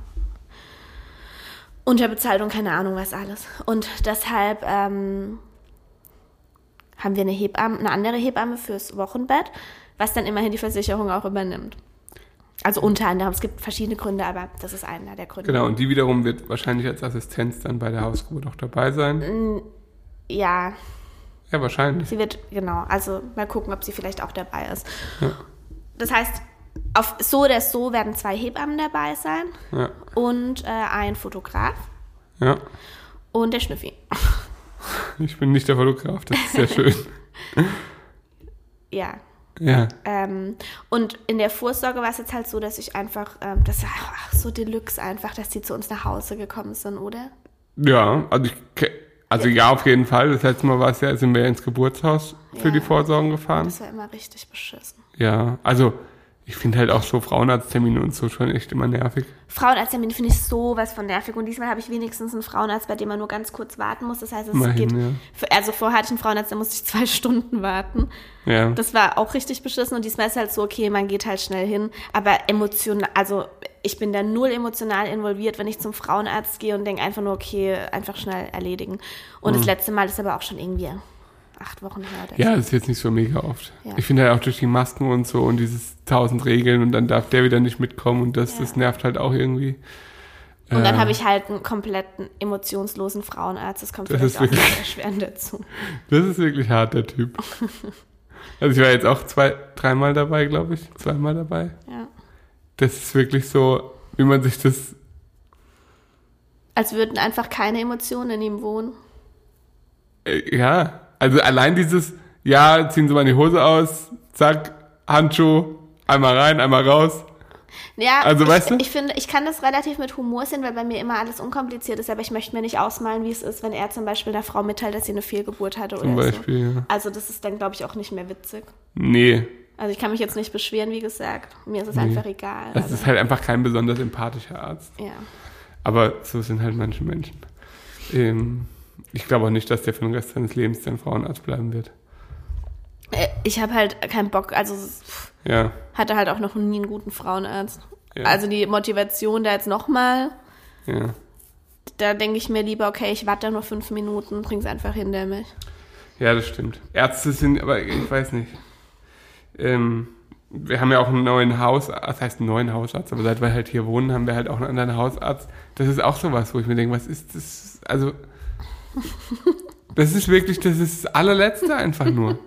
[1.85, 3.45] unterbezahlt und keine Ahnung was alles.
[3.65, 5.39] Und deshalb ähm,
[6.97, 9.51] haben wir eine Hebamme, eine andere Hebamme fürs Wochenbett,
[9.97, 11.77] was dann immerhin die Versicherung auch übernimmt.
[12.63, 15.51] Also unter anderem, es gibt verschiedene Gründe, aber das ist einer der Gründe.
[15.51, 19.61] Genau, und die wiederum wird wahrscheinlich als Assistenz dann bei der Hausgeburt auch dabei sein.
[20.29, 20.73] Ja,
[21.51, 22.07] Ja, wahrscheinlich.
[22.09, 24.87] sie wird, genau, also mal gucken, ob sie vielleicht auch dabei ist.
[25.97, 26.41] Das heißt,
[26.93, 29.89] auf so oder so werden zwei Hebammen dabei sein Ja.
[30.15, 31.75] und äh, ein Fotograf
[32.39, 32.57] ja.
[33.31, 33.93] und der Schnüffi.
[35.19, 36.95] Ich bin nicht der Fotograf, das ist sehr schön.
[38.91, 39.15] Ja,
[39.59, 39.87] Ja.
[40.05, 40.55] Ähm,
[40.89, 43.89] und in der Vorsorge war es jetzt halt so, dass ich einfach, ähm, das war
[43.95, 47.29] ach, so Deluxe einfach, dass die zu uns nach Hause gekommen sind, oder?
[47.75, 48.91] Ja, also ich,
[49.29, 50.31] also ja, auf jeden Fall.
[50.31, 52.73] Das letzte Mal war es ja, sind wir ins Geburtshaus für Ja.
[52.73, 53.65] die Vorsorgen gefahren.
[53.65, 55.03] Das war immer richtig beschissen.
[55.17, 55.93] Ja, also
[56.45, 59.25] ich finde halt auch so Frauenarzttermine und so schon echt immer nervig.
[59.47, 63.07] Frauenarzttermin finde ich sowas von nervig und diesmal habe ich wenigstens einen Frauenarzt, bei dem
[63.07, 64.19] man nur ganz kurz warten muss.
[64.19, 64.97] Das heißt, es Immerhin, geht.
[64.97, 65.07] ja.
[65.33, 68.09] Für, also vorher hatte ich einen Frauenarzt, da musste ich zwei Stunden warten.
[68.45, 68.71] Ja.
[68.71, 71.65] Das war auch richtig beschissen und diesmal ist halt so, okay, man geht halt schnell
[71.65, 73.45] hin, aber emotional, also
[73.81, 77.33] ich bin da null emotional involviert, wenn ich zum Frauenarzt gehe und denke einfach nur,
[77.33, 78.99] okay, einfach schnell erledigen.
[79.39, 80.89] Und das letzte Mal ist aber auch schon irgendwie
[81.59, 82.09] acht Wochen her.
[82.29, 83.71] Oder ja, das ist jetzt nicht so mega oft.
[83.83, 83.93] Ja.
[83.97, 87.07] Ich finde halt auch durch die Masken und so und dieses tausend Regeln und dann
[87.07, 89.75] darf der wieder nicht mitkommen und das, das nervt halt auch irgendwie.
[90.69, 94.41] Und dann Äh, habe ich halt einen kompletten emotionslosen Frauenarzt, das kommt Das ist auch
[94.41, 95.63] wirklich- erschwerend dazu.
[96.09, 97.37] Das ist wirklich hart, der Typ.
[98.59, 100.93] Also ich war jetzt auch zwei, dreimal dabei, glaube ich.
[100.95, 101.71] Zweimal dabei.
[101.89, 102.07] Ja.
[102.77, 104.95] Das ist wirklich so, wie man sich das.
[106.75, 108.93] Als würden einfach keine Emotionen in ihm wohnen.
[110.25, 114.73] Äh, ja, also allein dieses, ja, ziehen Sie mal die Hose aus, zack,
[115.07, 117.23] Handschuh, einmal rein, einmal raus.
[117.95, 118.77] Ja, Also, ich, weißt du?
[118.79, 121.99] ich finde, ich kann das relativ mit Humor sehen, weil bei mir immer alles unkompliziert
[121.99, 124.43] ist, aber ich möchte mir nicht ausmalen, wie es ist, wenn er zum Beispiel einer
[124.43, 126.75] Frau mitteilt, dass sie eine Fehlgeburt hatte Zum oder Beispiel, so.
[126.79, 126.85] ja.
[126.87, 128.63] Also das ist dann, glaube ich, auch nicht mehr witzig.
[128.95, 131.55] Nee, Also ich kann mich jetzt nicht beschweren, wie gesagt.
[131.65, 132.71] Mir ist es einfach egal.
[132.73, 134.91] das Also, ist halt einfach kein besonders empathischer Arzt.
[134.99, 135.13] ja.
[135.85, 137.37] Aber so sind halt manche Menschen.
[138.13, 138.65] Ähm,
[139.11, 141.91] ich glaube auch nicht, dass der für den Rest seines Lebens dein Frauenarzt bleiben wird.
[143.11, 144.75] Äh, Ich habe halt keinen Bock, also
[145.43, 145.71] Ja.
[145.93, 147.81] hatte halt auch noch nie einen guten Frauenarzt.
[148.15, 148.23] Ja.
[148.25, 150.29] Also die Motivation da jetzt nochmal,
[150.85, 151.13] Ja.
[151.97, 155.47] da denke ich mir lieber, okay, ich warte nur fünf Minuten, bring's einfach hinter mich.
[156.19, 156.79] Ja, das stimmt.
[156.93, 158.47] Ärzte sind, aber ich weiß nicht.
[159.57, 160.07] Ähm,
[160.49, 163.51] wir haben ja auch einen neuen Hausarzt, das heißt einen neuen Hausarzt, aber seit wir
[163.51, 165.49] halt hier wohnen, haben wir halt auch einen anderen Hausarzt.
[165.75, 167.79] Das ist auch sowas, wo ich mir denke, was ist das?
[167.87, 168.13] Also,
[169.95, 172.39] das ist wirklich, das ist das allerletzte einfach nur.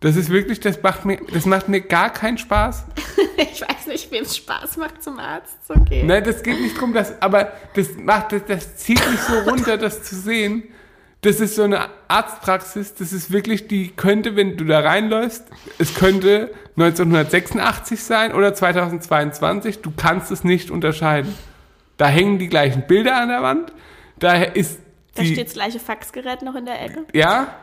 [0.00, 2.86] Das ist wirklich, das macht mir, das macht mir gar keinen Spaß.
[3.40, 6.08] Ich weiß nicht, wem es Spaß macht, zum Arzt zu gehen.
[6.08, 9.76] Nein, das geht nicht drum, dass, aber das macht, das, das zieht mich so runter,
[9.76, 10.64] das zu sehen.
[11.20, 15.44] Das ist so eine Arztpraxis, das ist wirklich, die könnte, wenn du da reinläufst,
[15.78, 21.32] es könnte 1986 sein oder 2022, du kannst es nicht unterscheiden.
[21.96, 23.72] Da hängen die gleichen Bilder an der Wand,
[24.18, 24.80] da ist
[25.18, 27.04] Da die, steht das gleiche Faxgerät noch in der Ecke.
[27.12, 27.54] ja,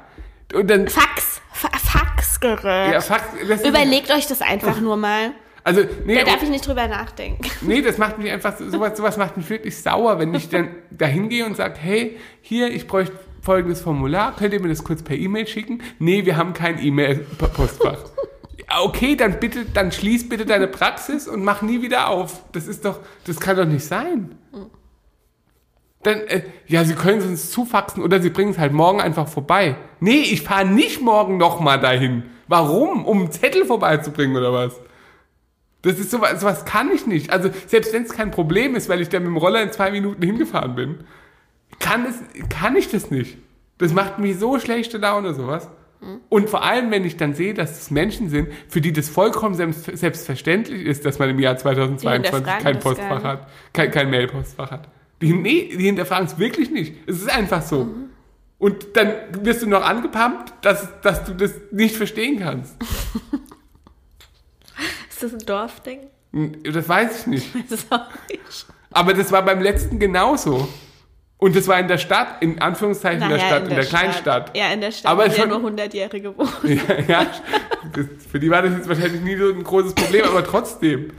[0.53, 2.91] und dann, Fax, Fa Faxgerät.
[2.93, 5.31] ja, ist- Überlegt euch das einfach nur mal.
[5.63, 7.49] also, nee, Da darf ich nicht drüber nachdenken.
[7.61, 11.05] Nee, das macht mich einfach, sowas, sowas macht mich wirklich sauer, wenn ich dann da
[11.07, 15.15] hingehe und sage, hey, hier, ich bräuchte folgendes Formular, könnt ihr mir das kurz per
[15.15, 15.81] E-Mail schicken?
[15.99, 17.99] Nee, wir haben kein E-Mail-Postfach.
[18.79, 22.43] Okay, dann bitte, dann schließ bitte deine Praxis und mach nie wieder auf.
[22.51, 24.35] Das ist doch, das kann doch nicht sein.
[26.05, 29.27] Dann, äh, ja, Sie können es uns zufaxen oder Sie bringen es halt morgen einfach
[29.27, 29.75] vorbei.
[29.99, 32.23] Nee, ich fahre nicht morgen nochmal dahin.
[32.47, 33.05] Warum?
[33.05, 34.79] Um einen Zettel vorbeizubringen oder was?
[35.81, 37.31] Das ist sowas, sowas kann ich nicht.
[37.31, 39.89] Also selbst wenn es kein Problem ist, weil ich da mit dem Roller in zwei
[39.89, 40.99] Minuten hingefahren bin,
[41.79, 43.39] kann, es, kann ich das nicht.
[43.79, 45.69] Das macht mir so schlechte Laune, sowas.
[46.29, 49.55] Und vor allem, wenn ich dann sehe, dass es Menschen sind, für die das vollkommen
[49.55, 54.69] selbst, selbstverständlich ist, dass man im Jahr 2022 hinterfragen kein Postfach hat, kein, kein Mailpostfach
[54.69, 54.89] hat.
[55.21, 56.93] Die, nee, die hinterfragen es wirklich nicht.
[57.07, 57.87] Es ist einfach so.
[58.57, 62.75] Und dann wirst du noch angepumpt, dass, dass du das nicht verstehen kannst.
[65.09, 65.99] Ist das ein Dorfding?
[66.63, 67.55] Das weiß ich nicht.
[67.69, 68.65] Ist auch nicht.
[68.91, 70.67] Aber das war beim letzten genauso.
[71.37, 74.57] Und das war in der Stadt, in Anführungszeichen in der Naja, Stadt, in der, Kleinstadt.
[74.57, 76.49] Ja, in der Stadt, Aber wo ja schon- nur 100-Jährige wohnen.
[76.87, 77.27] Ja, ja
[77.93, 81.11] das, für die war das jetzt wahrscheinlich nie so ein großes Problem, aber trotzdem.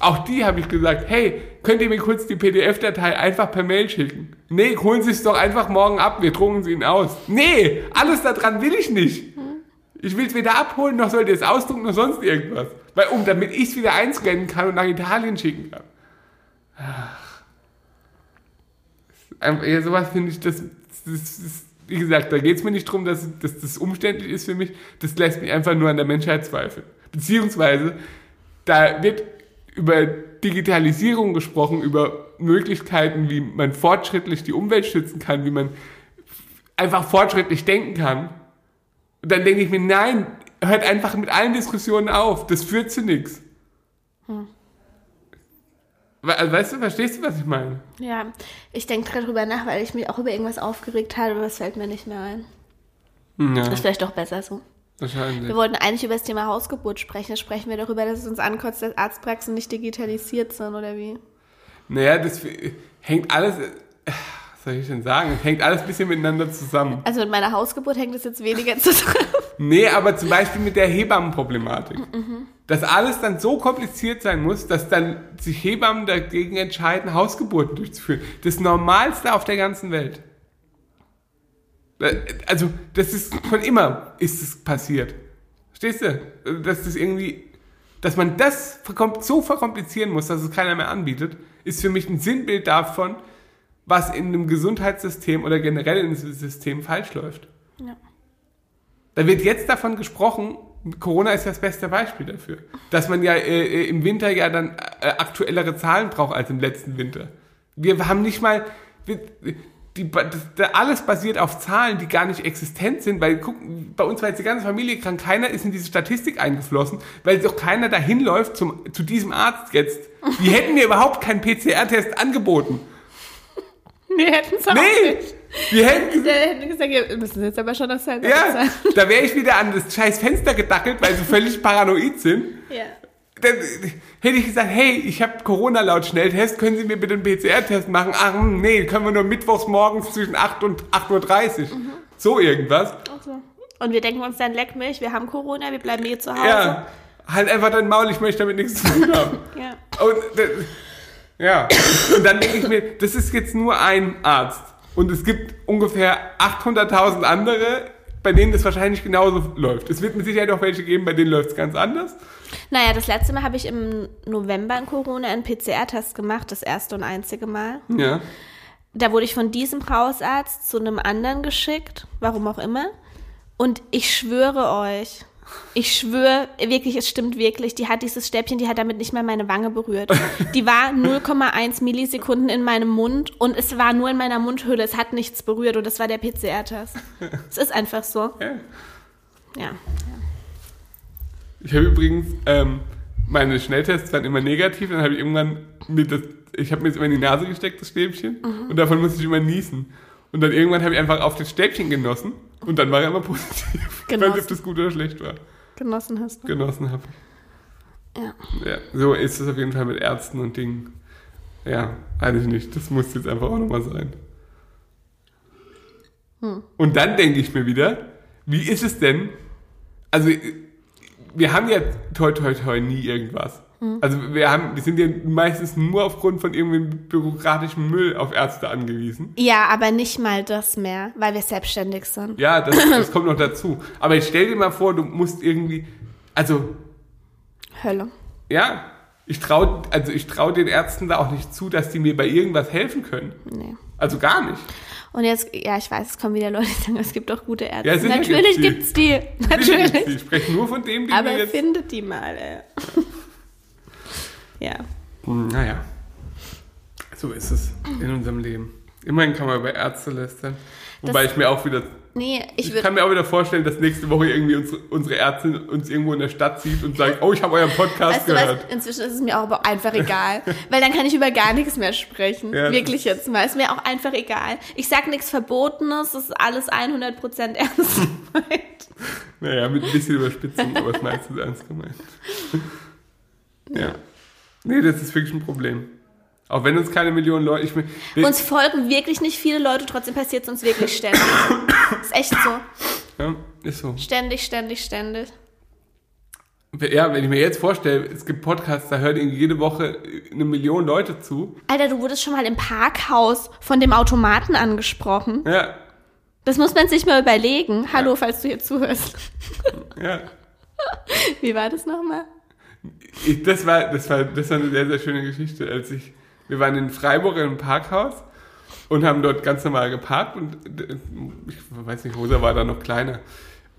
[0.00, 3.88] Auch die habe ich gesagt, hey, könnt ihr mir kurz die PDF-Datei einfach per Mail
[3.88, 4.36] schicken?
[4.48, 7.16] Nee, holen Sie es doch einfach morgen ab, wir drucken sie Ihnen aus.
[7.26, 9.24] Nee, alles daran will ich nicht.
[10.00, 12.68] Ich will es weder abholen, noch sollt ihr es ausdrucken, noch sonst irgendwas.
[12.94, 15.82] Weil, um, damit ich es wieder einscannen kann und nach Italien schicken kann.
[16.78, 17.40] Ach.
[19.40, 20.56] Einfach- Ja, sowas finde ich, das,
[21.04, 24.44] das, das, wie gesagt, da geht es mir nicht drum, dass, dass das umständlich ist
[24.44, 24.70] für mich.
[25.00, 26.86] Das lässt mich einfach nur an der Menschheit zweifeln.
[27.10, 27.94] Beziehungsweise,
[28.64, 29.24] da wird
[29.78, 35.70] über Digitalisierung gesprochen, über Möglichkeiten, wie man fortschrittlich die Umwelt schützen kann, wie man
[36.76, 38.28] einfach fortschrittlich denken kann.
[39.22, 40.26] Und dann denke ich mir, nein,
[40.62, 42.46] hört einfach mit allen Diskussionen auf.
[42.46, 43.40] Das führt zu nichts.
[46.22, 47.80] We- also, Weißt du, verstehst du, was ich meine?
[47.98, 48.26] Ja,
[48.72, 51.56] ich denke gerade drüber nach, weil ich mich auch über irgendwas aufgeregt habe, aber es
[51.58, 52.44] fällt mir nicht mehr ein.
[53.38, 54.60] Ja, Ist vielleicht doch besser so.
[54.98, 55.48] Wahrscheinlich.
[55.48, 57.32] Wir wollten eigentlich über das Thema Hausgeburt sprechen.
[57.32, 61.18] Jetzt sprechen wir darüber, dass es uns ankotzt, dass Arztpraxen nicht digitalisiert sind, oder wie?
[61.88, 62.40] Naja, das
[63.00, 63.54] hängt alles,
[64.04, 65.32] was soll ich denn sagen?
[65.38, 67.00] Es hängt alles ein bisschen miteinander zusammen.
[67.04, 69.14] Also mit meiner Hausgeburt hängt es jetzt weniger zusammen.
[69.58, 71.98] Nee, aber zum Beispiel mit der Hebammenproblematik.
[72.66, 78.20] Dass alles dann so kompliziert sein muss, dass dann sich Hebammen dagegen entscheiden, Hausgeburten durchzuführen.
[78.44, 80.20] Das Normalste auf der ganzen Welt.
[82.00, 85.14] Äh, Also, das ist von immer ist es passiert.
[85.70, 86.62] Verstehst du?
[86.62, 87.44] Dass das irgendwie,
[88.00, 88.80] dass man das
[89.20, 93.16] so verkomplizieren muss, dass es keiner mehr anbietet, ist für mich ein Sinnbild davon,
[93.86, 97.48] was in einem Gesundheitssystem oder generell in einem System falsch läuft.
[97.78, 97.96] Ja.
[99.14, 100.58] Da wird jetzt davon gesprochen,
[101.00, 102.58] Corona ist das beste Beispiel dafür,
[102.90, 106.60] dass man ja äh, äh, im Winter ja dann äh, aktuellere Zahlen braucht als im
[106.60, 107.28] letzten Winter.
[107.76, 108.64] Wir haben nicht mal,
[109.06, 109.20] wir,
[109.98, 113.56] die, das, da alles basiert auf Zahlen, die gar nicht existent sind, weil guck,
[113.96, 117.38] bei uns war jetzt die ganze Familie krank, keiner ist in diese Statistik eingeflossen, weil
[117.38, 120.00] doch keiner dahin läuft zum, zu diesem Arzt jetzt.
[120.40, 122.80] Die hätten mir überhaupt keinen PCR-Test angeboten.
[124.16, 124.80] Wir hätten es auch Nee!
[125.16, 125.34] nicht.
[125.70, 128.70] Wir hätten Der hätte gesagt, wir müssen jetzt aber schon das Zeit Ja, bezahlen.
[128.94, 132.44] da wäre ich wieder an das scheiß Fenster gedackelt, weil sie völlig paranoid sind.
[132.70, 132.84] Ja.
[133.40, 133.54] Dann
[134.20, 137.88] hätte ich gesagt, hey, ich habe Corona laut Schnelltest, können Sie mir bitte einen PCR-Test
[137.88, 138.12] machen?
[138.14, 141.68] Ach, hm, nee, können wir nur mittwochs morgens zwischen 8 und 8.30 Uhr.
[142.16, 142.92] So irgendwas.
[143.10, 143.40] Also.
[143.78, 146.48] Und wir denken uns dann, leck mich, wir haben Corona, wir bleiben hier zu Hause.
[146.48, 146.86] Ja,
[147.26, 149.38] halt einfach dein Maul, ich möchte damit nichts zu tun haben.
[149.56, 150.04] Ja.
[150.04, 150.48] Und, äh,
[151.38, 151.68] ja,
[152.16, 154.62] und dann denke ich mir, das ist jetzt nur ein Arzt.
[154.96, 157.90] Und es gibt ungefähr 800.000 andere
[158.22, 159.90] bei denen das wahrscheinlich genauso läuft.
[159.90, 162.14] Es wird mit Sicherheit auch welche geben, bei denen läuft es ganz anders.
[162.70, 166.94] Naja, das letzte Mal habe ich im November in Corona einen PCR-Test gemacht, das erste
[166.94, 167.80] und einzige Mal.
[167.96, 168.20] Ja.
[168.94, 172.86] Da wurde ich von diesem Hausarzt zu einem anderen geschickt, warum auch immer.
[173.56, 175.24] Und ich schwöre euch,
[175.74, 179.22] ich schwöre wirklich, es stimmt wirklich, die hat dieses Stäbchen, die hat damit nicht mal
[179.22, 180.10] meine Wange berührt.
[180.54, 184.96] Die war 0,1 Millisekunden in meinem Mund und es war nur in meiner Mundhülle, es
[184.96, 186.96] hat nichts berührt und das war der PCR-Test.
[187.50, 188.32] Es ist einfach so.
[188.40, 188.54] ja.
[189.56, 189.70] Ja.
[191.60, 192.80] Ich habe übrigens, ähm,
[193.26, 196.20] meine Schnelltests waren immer negativ, dann habe ich irgendwann mir das,
[196.56, 199.24] ich habe mir das immer in die Nase gesteckt, das Stäbchen, und davon musste ich
[199.24, 199.92] immer niesen.
[200.30, 202.32] Und dann irgendwann habe ich einfach auf das Stäbchen genossen
[202.66, 203.74] und dann war er immer positiv.
[203.74, 204.40] Ich weiß nicht, Genossen.
[204.40, 205.34] ob das gut oder schlecht war.
[205.76, 206.46] Genossen hast du.
[206.48, 207.02] Genossen habe
[208.16, 208.34] Ja.
[208.60, 208.66] ich.
[208.66, 210.92] Ja, so ist es auf jeden Fall mit Ärzten und Dingen.
[211.64, 212.74] Ja, eigentlich nicht.
[212.74, 214.12] Das muss jetzt einfach auch nochmal sein.
[216.76, 218.06] Und dann denke ich mir wieder,
[218.46, 219.28] wie ist es denn?
[220.10, 220.30] Also,
[221.34, 221.80] wir haben ja
[222.14, 223.60] toi toi toi nie irgendwas.
[224.00, 228.68] Also wir haben, wir sind ja meistens nur aufgrund von irgendeinem bürokratischen Müll auf Ärzte
[228.70, 229.32] angewiesen.
[229.36, 232.40] Ja, aber nicht mal das mehr, weil wir selbstständig sind.
[232.40, 233.78] Ja, das, das kommt noch dazu.
[234.00, 235.86] Aber ich stell dir mal vor, du musst irgendwie,
[236.34, 236.74] also
[237.84, 238.08] Hölle.
[238.48, 238.84] ja,
[239.26, 242.26] ich trau, also ich trau den Ärzten da auch nicht zu, dass die mir bei
[242.26, 243.32] irgendwas helfen können.
[243.44, 243.76] Nee.
[243.96, 244.60] Also gar nicht.
[245.12, 247.64] Und jetzt, ja, ich weiß, es kommen wieder Leute, die sagen, es gibt doch gute
[247.66, 248.08] Ärzte.
[248.08, 249.08] Ja, Natürlich gibt's die.
[249.08, 249.48] gibt's die.
[249.48, 250.06] Natürlich.
[250.06, 251.50] Ich spreche nur von dem, den Aber jetzt.
[251.50, 252.56] findet die mal, ey.
[252.56, 253.02] ja.
[255.24, 255.80] Hm, Naja,
[257.16, 258.72] so ist es in unserem Leben.
[259.04, 260.56] Immerhin kann man über Ärzte lästern.
[261.02, 261.82] Wobei Das- ich mir auch wieder,
[262.14, 265.56] Nee, ich ich kann mir auch wieder vorstellen, dass nächste Woche irgendwie unsere, unsere Ärztin
[265.68, 268.32] uns irgendwo in der Stadt sieht und sagt, oh, ich habe euren Podcast Weißt du
[268.34, 268.40] was?
[268.42, 268.72] gehört.
[268.72, 270.42] Inzwischen ist es mir auch einfach egal.
[270.70, 272.52] weil dann kann ich über gar nichts mehr sprechen.
[272.52, 273.44] Ja, Wirklich jetzt mal.
[273.46, 274.58] Ist mir auch einfach egal.
[274.74, 277.76] Ich sag nichts Verbotenes, das ist alles 100% ernst
[278.32, 278.88] gemeint.
[279.38, 281.94] Naja, mit ein bisschen Überspitzung, aber es meistens ernst gemeint.
[283.70, 283.94] ja.
[284.64, 285.88] Nee, das ist wirklich ein Problem.
[286.48, 287.64] Auch wenn uns keine Millionen Leute.
[287.64, 291.20] Ich, bin- Uns folgen wirklich nicht viele Leute, trotzdem passiert es uns wirklich ständig.
[292.00, 293.22] ist echt so.
[293.22, 293.94] ja, ist so.
[293.98, 295.28] Ständig, ständig, ständig.
[296.80, 299.98] Ja, wenn ich mir jetzt vorstelle, es gibt Podcasts, da hören irgendwie jede Woche
[300.30, 301.56] eine Million Leute zu.
[301.66, 305.44] Alter, du wurdest schon mal im Parkhaus von dem Automaten angesprochen.
[305.46, 305.74] Ja,
[306.44, 307.86] Das muss man sich mal überlegen.
[307.92, 309.16] Hallo, falls du hier zuhörst.
[310.00, 310.20] ja.
[311.40, 312.24] Wie war das nochmal?
[313.26, 315.68] Ich, das, war, das, war, das war eine sehr, sehr schöne Geschichte.
[315.70, 316.12] Als ich,
[316.48, 318.14] wir waren in Freiburg in einem Parkhaus
[318.88, 320.56] und haben dort ganz normal geparkt und
[321.48, 323.20] ich weiß nicht, Rosa war da noch kleiner.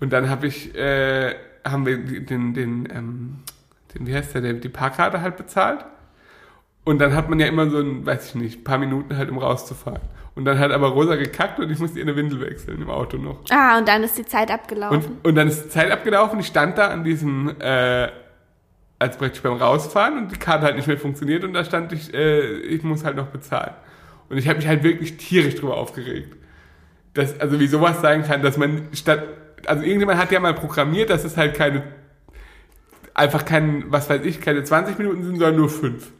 [0.00, 1.34] Und dann habe ich, äh,
[1.64, 3.38] haben wir den, den, ähm,
[3.94, 5.84] den, wie heißt der, der, die Parkkarte halt bezahlt.
[6.84, 9.38] Und dann hat man ja immer so ein, weiß ich nicht, paar Minuten halt, um
[9.38, 10.00] rauszufahren.
[10.34, 13.18] Und dann hat aber Rosa gekackt und ich musste ihr eine Windel wechseln im Auto
[13.18, 13.40] noch.
[13.50, 14.96] Ah, und dann ist die Zeit abgelaufen.
[14.96, 18.08] Und, und dann ist die Zeit abgelaufen, ich stand da an diesem, äh,
[19.00, 22.12] als praktisch beim Rausfahren und die Karte halt nicht mehr funktioniert und da stand ich,
[22.14, 23.72] äh, ich muss halt noch bezahlen.
[24.28, 26.36] Und ich habe mich halt wirklich tierisch drüber aufgeregt.
[27.14, 29.24] Dass, also wie sowas sein kann, dass man statt,
[29.66, 31.82] also irgendjemand hat ja mal programmiert, dass es halt keine,
[33.14, 36.12] einfach kein, was weiß ich, keine 20 Minuten sind, sondern nur 5.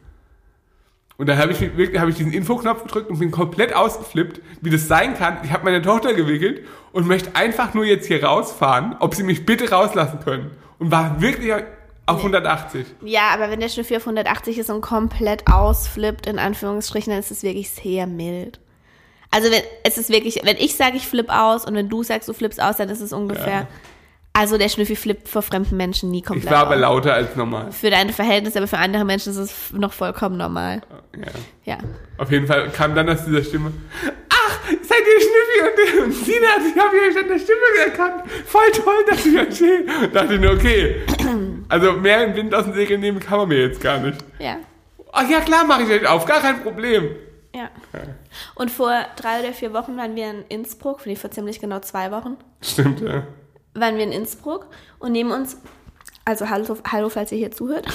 [1.17, 4.71] Und dann habe ich wirklich, habe ich diesen Infoknopf gedrückt und bin komplett ausgeflippt, wie
[4.71, 5.37] das sein kann.
[5.43, 9.45] Ich habe meine Tochter gewickelt und möchte einfach nur jetzt hier rausfahren, ob sie mich
[9.45, 10.49] bitte rauslassen können.
[10.79, 11.53] Und war wirklich
[12.11, 12.85] auf 180.
[13.03, 17.31] Ja, aber wenn der Schnüffel auf 180 ist und komplett ausflippt, in Anführungsstrichen, dann ist
[17.31, 18.59] es wirklich sehr mild.
[19.31, 22.27] Also wenn es ist wirklich, wenn ich sage, ich flipp aus und wenn du sagst,
[22.27, 23.61] du flippst aus, dann ist es ungefähr.
[23.61, 23.67] Ja.
[24.33, 27.71] Also der Schnüffel flippt vor fremden Menschen nie komplett Ich war aber lauter als normal.
[27.71, 30.81] Für deine Verhältnisse, aber für andere Menschen ist es noch vollkommen normal.
[31.65, 31.75] Ja.
[31.75, 31.77] Ja.
[32.17, 33.73] Auf jeden Fall kam dann aus dieser Stimme,
[34.29, 34.59] ach,
[34.91, 38.31] seid ihr Schnüffi und, und Sina, ich habe euch an der Stimme erkannt.
[38.45, 39.85] Voll toll, dass ich euch sehe.
[40.03, 41.01] Und dachte ich nur, okay,
[41.69, 44.17] also mehr im Wind aus dem Segel nehmen kann man mir jetzt gar nicht.
[44.39, 44.57] Ja.
[45.13, 47.15] Ach ja, klar, mache ich euch auf, gar kein Problem.
[47.53, 47.69] Ja.
[48.55, 51.79] Und vor drei oder vier Wochen waren wir in Innsbruck, finde ich vor ziemlich genau
[51.79, 53.27] zwei Wochen, Stimmt, ja.
[53.73, 54.67] waren wir in Innsbruck
[54.99, 55.57] und neben uns,
[56.23, 57.87] also hallo, hallo falls ihr hier zuhört,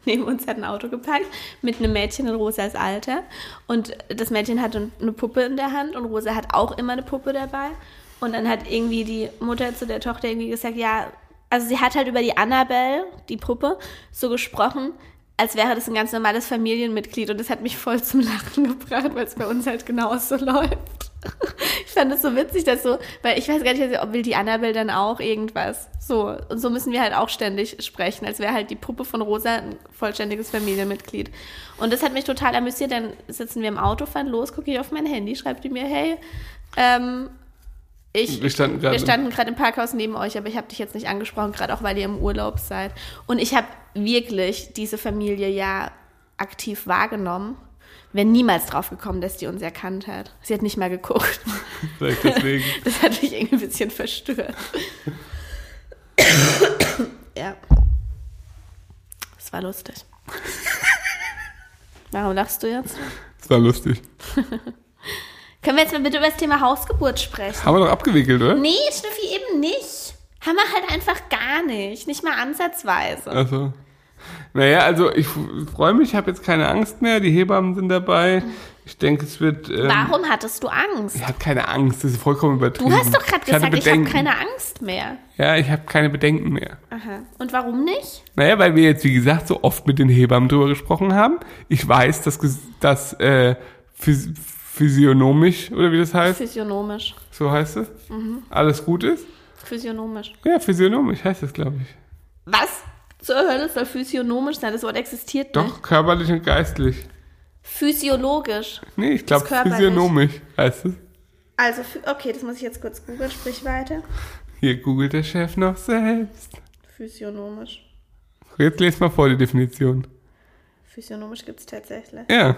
[0.04, 1.26] neben uns hat ein Auto geparkt
[1.62, 3.22] mit einem Mädchen in Rosas Alter
[3.66, 7.02] und das Mädchen hatte eine Puppe in der Hand und Rosa hat auch immer eine
[7.02, 7.68] Puppe dabei.
[8.20, 11.06] Und dann hat irgendwie die Mutter zu der Tochter irgendwie gesagt, ja,
[11.48, 13.78] also sie hat halt über die Annabelle, die Puppe,
[14.12, 14.92] so gesprochen,
[15.36, 17.30] als wäre das ein ganz normales Familienmitglied.
[17.30, 21.09] Und das hat mich voll zum Lachen gebracht, weil es bei uns halt genauso läuft.
[21.86, 24.36] Ich fand das so witzig, dass so, weil ich weiß gar nicht, ob will die
[24.36, 25.88] Annabelle dann auch irgendwas.
[25.98, 29.20] So, und so müssen wir halt auch ständig sprechen, als wäre halt die Puppe von
[29.20, 31.30] Rosa ein vollständiges Familienmitglied.
[31.78, 32.92] Und das hat mich total amüsiert.
[32.92, 35.84] Dann sitzen wir im Auto, fahren los, gucke ich auf mein Handy, schreibt die mir,
[35.84, 36.16] hey,
[36.76, 37.28] ähm,
[38.12, 40.78] Ich, Wir standen gerade- wir standen gerade im Parkhaus neben euch, aber ich habe dich
[40.78, 42.92] jetzt nicht angesprochen, gerade auch weil ihr im Urlaub seid.
[43.26, 45.90] Und ich habe wirklich diese Familie ja
[46.36, 47.56] aktiv wahrgenommen.
[48.12, 50.32] Wäre niemals drauf gekommen, dass die uns erkannt hat.
[50.42, 51.40] Sie hat nicht mal geguckt.
[51.98, 52.64] Vielleicht deswegen.
[52.84, 54.56] Das hat mich irgendwie ein bisschen verstört.
[57.36, 57.54] ja.
[59.36, 59.94] Das war lustig.
[62.10, 62.96] Warum lachst du jetzt?
[63.38, 64.02] Das war lustig.
[65.62, 67.64] Können wir jetzt mal bitte über das Thema Hausgeburt sprechen?
[67.64, 68.54] Haben wir doch abgewickelt, oder?
[68.54, 70.14] Nee, Schnüffi, eben nicht.
[70.44, 72.06] Haben wir halt einfach gar nicht.
[72.06, 73.30] Nicht mal ansatzweise.
[73.30, 73.72] Also.
[74.52, 75.26] Naja, also ich
[75.74, 77.20] freue mich, ich habe jetzt keine Angst mehr.
[77.20, 78.42] Die Hebammen sind dabei.
[78.86, 79.68] Ich denke, es wird.
[79.70, 81.14] Ähm, Warum hattest du Angst?
[81.16, 82.90] Ich habe keine Angst, das ist vollkommen übertrieben.
[82.90, 84.10] Du hast doch gerade gesagt, ich habe Bedenken.
[84.12, 85.16] keine Angst mehr.
[85.36, 86.78] Ja, ich habe keine Bedenken mehr.
[86.90, 87.20] Aha.
[87.38, 88.24] Und warum nicht?
[88.34, 91.38] Naja, weil wir jetzt, wie gesagt, so oft mit den Hebammen drüber gesprochen haben.
[91.68, 92.38] Ich weiß, dass
[92.80, 93.54] das äh,
[93.94, 94.30] phys
[94.72, 97.14] physiognomisch, oder wie das heißt, Physiognomisch.
[97.30, 98.42] so heißt es, Mhm.
[98.48, 99.26] alles gut ist.
[99.62, 100.32] Physiognomisch.
[100.44, 101.94] Ja, physiognomisch heißt es, glaube ich.
[102.46, 102.82] Was
[103.22, 104.72] zur Hölle soll physiognomisch sein?
[104.72, 105.56] Das Wort existiert nicht.
[105.56, 106.96] Doch, körperlich und geistlich.
[107.62, 108.80] Physiologisch.
[108.96, 110.94] Nee, ich glaube physiognomisch heißt es.
[111.56, 113.30] Also, okay, das muss ich jetzt kurz googeln.
[113.30, 114.02] Sprich weiter.
[114.60, 116.52] Hier googelt der Chef noch selbst.
[116.96, 117.84] Physiognomisch.
[118.58, 120.06] Jetzt lest mal vor die Definition.
[120.84, 122.22] Physiognomisch gibt es tatsächlich.
[122.30, 122.56] Ja,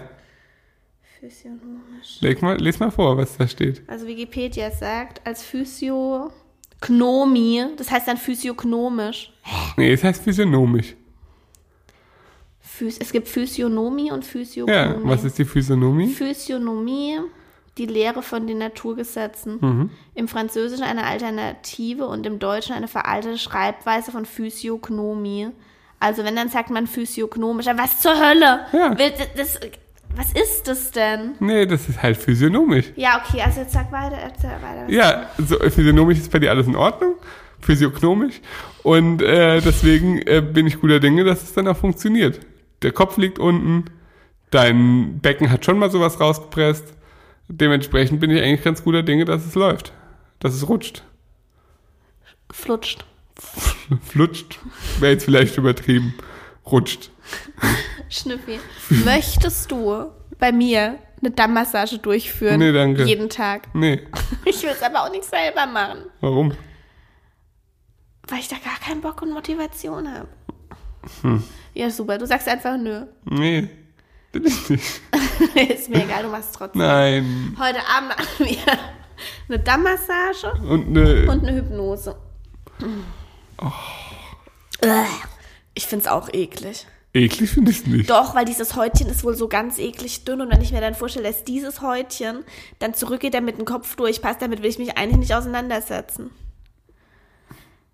[1.19, 2.19] Physiognomisch.
[2.19, 3.81] leg mal, les mal vor, was da steht.
[3.87, 5.41] Also Wikipedia sagt, als
[6.83, 9.31] Physiognomie, das heißt dann physiognomisch.
[9.77, 10.95] Nee, es heißt physiognomisch.
[12.59, 15.03] Phys es gibt Physiognomie und Physiognomie.
[15.03, 16.07] Ja, was ist die Physiognomie?
[16.07, 17.19] Physiognomie,
[17.77, 19.57] die Lehre von den Naturgesetzen.
[19.61, 19.89] Mhm.
[20.15, 25.49] Im Französischen eine Alternative und im Deutschen eine veraltete Schreibweise von Physiognomie.
[25.99, 28.65] Also wenn dann sagt man physiognomisch, aber was zur Hölle?
[28.73, 28.97] Ja.
[28.97, 29.59] Will- Das,
[30.15, 31.35] was ist das denn?
[31.39, 32.91] Nee, das ist halt physiognomisch.
[32.95, 34.89] Ja, okay, also jetzt sag weiter, erzähl weiter.
[34.89, 37.15] Ja, so, physiognomisch ist bei dir alles in Ordnung.
[37.61, 38.41] Physiognomisch.
[38.83, 42.39] Und äh, deswegen äh, bin ich guter Dinge, dass es dann auch funktioniert.
[42.81, 43.85] Der Kopf liegt unten,
[44.51, 46.93] dein Becken hat schon mal sowas rausgepresst.
[47.47, 49.93] Dementsprechend bin ich eigentlich ganz guter Dinge, dass es läuft.
[50.39, 51.03] Dass es rutscht.
[52.51, 53.05] Flutscht.
[54.01, 54.59] Flutscht.
[54.99, 56.13] Wäre jetzt vielleicht übertrieben.
[56.65, 57.11] Rutscht.
[58.13, 58.59] Schnüffi,
[59.05, 62.59] möchtest du bei mir eine Dammmassage durchführen?
[62.59, 63.03] Nee, danke.
[63.03, 63.67] Jeden Tag.
[63.73, 64.07] Nee.
[64.45, 66.53] Ich will es aber auch nicht selber machen, Warum?
[68.27, 70.27] weil ich da gar keinen Bock und Motivation habe.
[71.21, 71.43] Hm.
[71.73, 72.17] Ja, super.
[72.17, 73.05] Du sagst einfach nö.
[73.25, 73.69] Nee.
[74.31, 75.01] Das ist nicht.
[75.69, 76.81] ist mir egal, du machst es trotzdem.
[76.81, 77.55] Nein.
[77.59, 78.77] Heute Abend machen wir
[79.47, 81.25] eine Dammmassage Und ne.
[81.29, 82.15] und eine Hypnose.
[83.61, 83.71] Oh.
[85.73, 86.85] Ich find's auch eklig.
[87.13, 88.09] Eklig finde ich es nicht.
[88.09, 90.95] Doch, weil dieses Häutchen ist wohl so ganz eklig dünn und wenn ich mir dann
[90.95, 92.43] vorstelle, dass dieses Häutchen
[92.79, 96.31] dann zurückgeht, damit den Kopf durchpasst, damit will ich mich eigentlich nicht auseinandersetzen.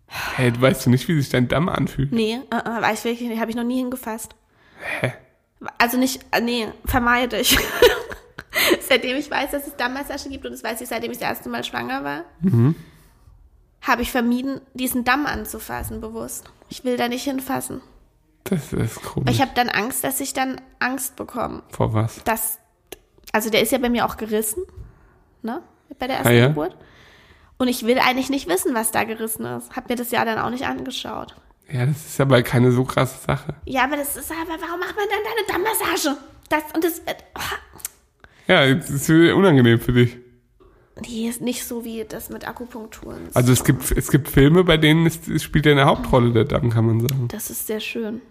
[0.07, 2.13] Hä, du weißt du nicht, wie sich dein Damm anfühlt?
[2.13, 4.35] Nee, äh, äh, weiß ich wirklich nicht, habe ich noch nie hingefasst.
[5.01, 5.13] Hä?
[5.77, 7.57] Also nicht, äh, nee, vermeide ich.
[8.87, 11.49] seitdem ich weiß, dass es Dammmassage gibt und das weiß ich, seitdem ich das erste
[11.49, 12.23] Mal schwanger war,
[13.81, 16.49] habe ich vermieden, diesen Damm anzufassen, bewusst.
[16.69, 17.81] Ich will da nicht hinfassen.
[18.45, 19.29] Das ist komisch.
[19.33, 21.61] ich habe dann Angst, dass ich dann Angst bekomme.
[21.71, 22.23] Vor was?
[22.23, 22.57] Das,
[23.31, 24.63] also der ist ja bei mir auch gerissen,
[25.41, 25.61] ne?
[25.99, 26.47] Bei der ersten Ah, ja?
[26.47, 26.75] Geburt.
[27.57, 29.75] Und ich will eigentlich nicht wissen, was da gerissen ist.
[29.75, 31.35] Hab mir das ja dann auch nicht angeschaut.
[31.71, 33.53] Ja, das ist aber keine so krasse Sache.
[33.65, 36.17] Ja, aber das ist aber, warum macht man dann da eine Dammmassage?
[36.49, 36.99] Das und das.
[36.99, 37.41] Äh, oh,
[38.47, 40.17] Ja, es ist unangenehm für dich.
[41.01, 43.29] Nee, ist nicht so wie das mit Akupunkturen.
[43.33, 46.69] Also es gibt, es gibt Filme, bei denen es, spielt ja eine Hauptrolle der Damm,
[46.69, 47.27] kann man sagen.
[47.29, 48.21] Das ist sehr schön.